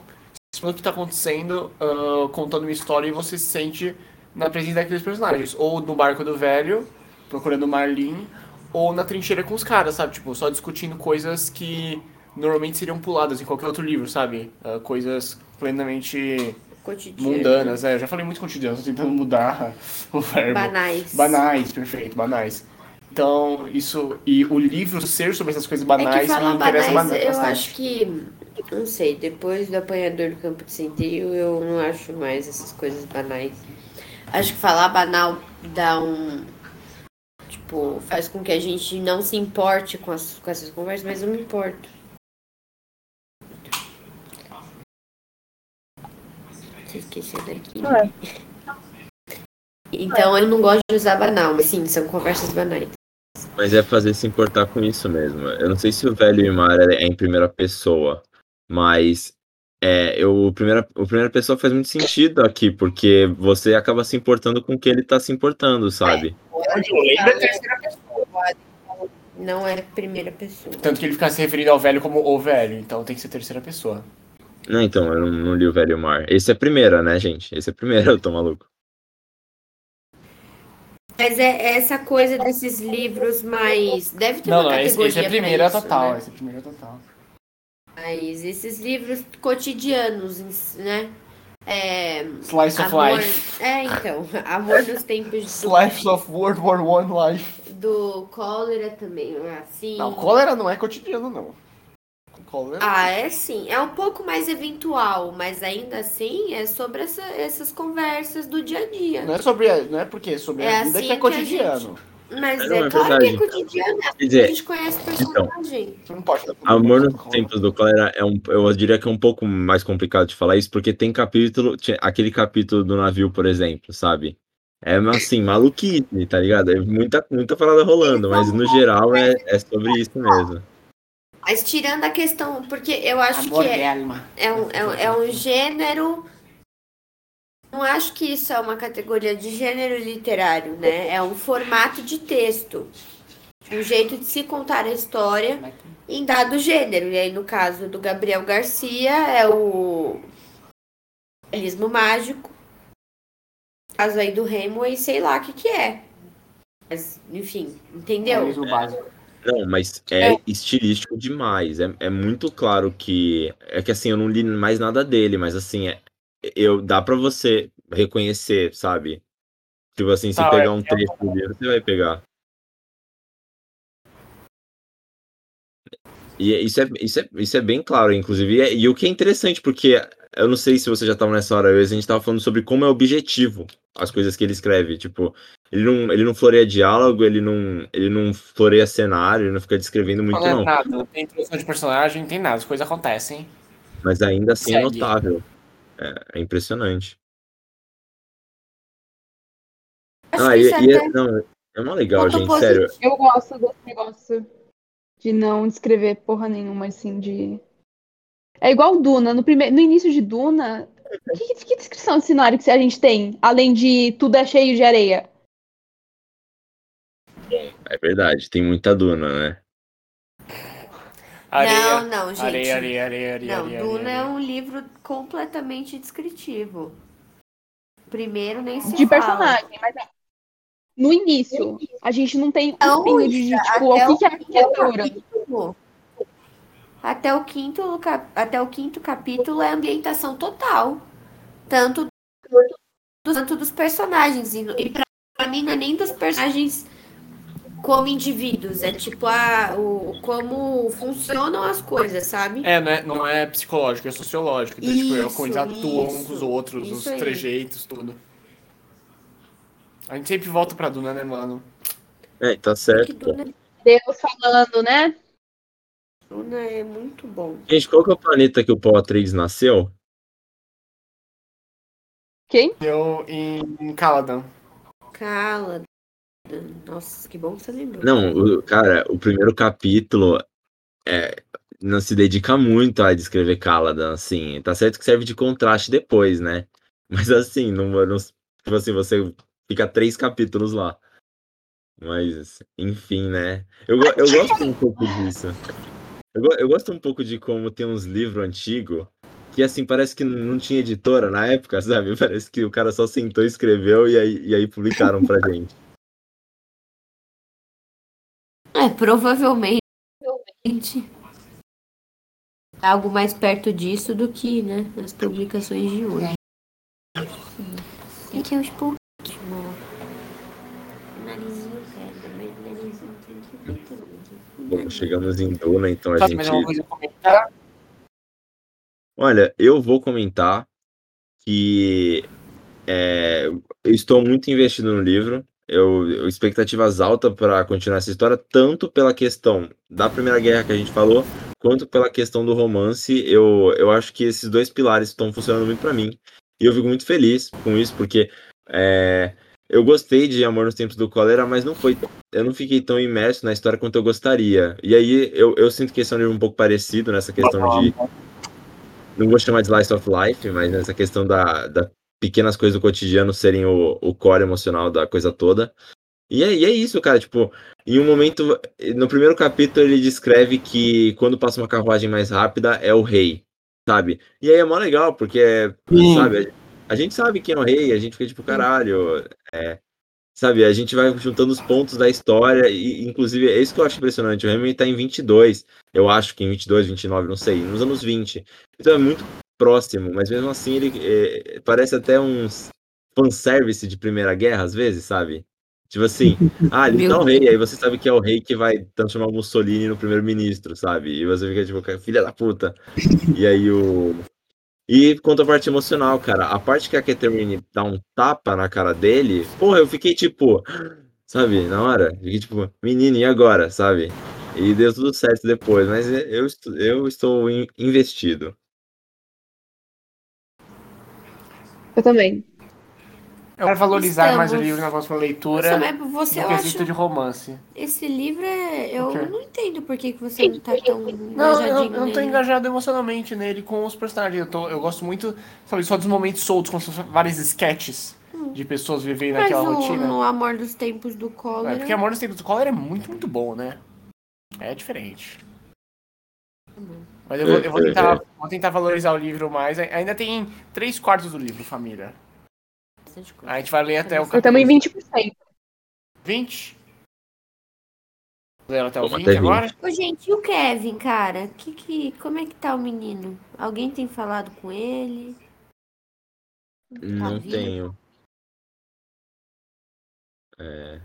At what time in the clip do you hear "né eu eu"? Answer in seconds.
293.30-294.30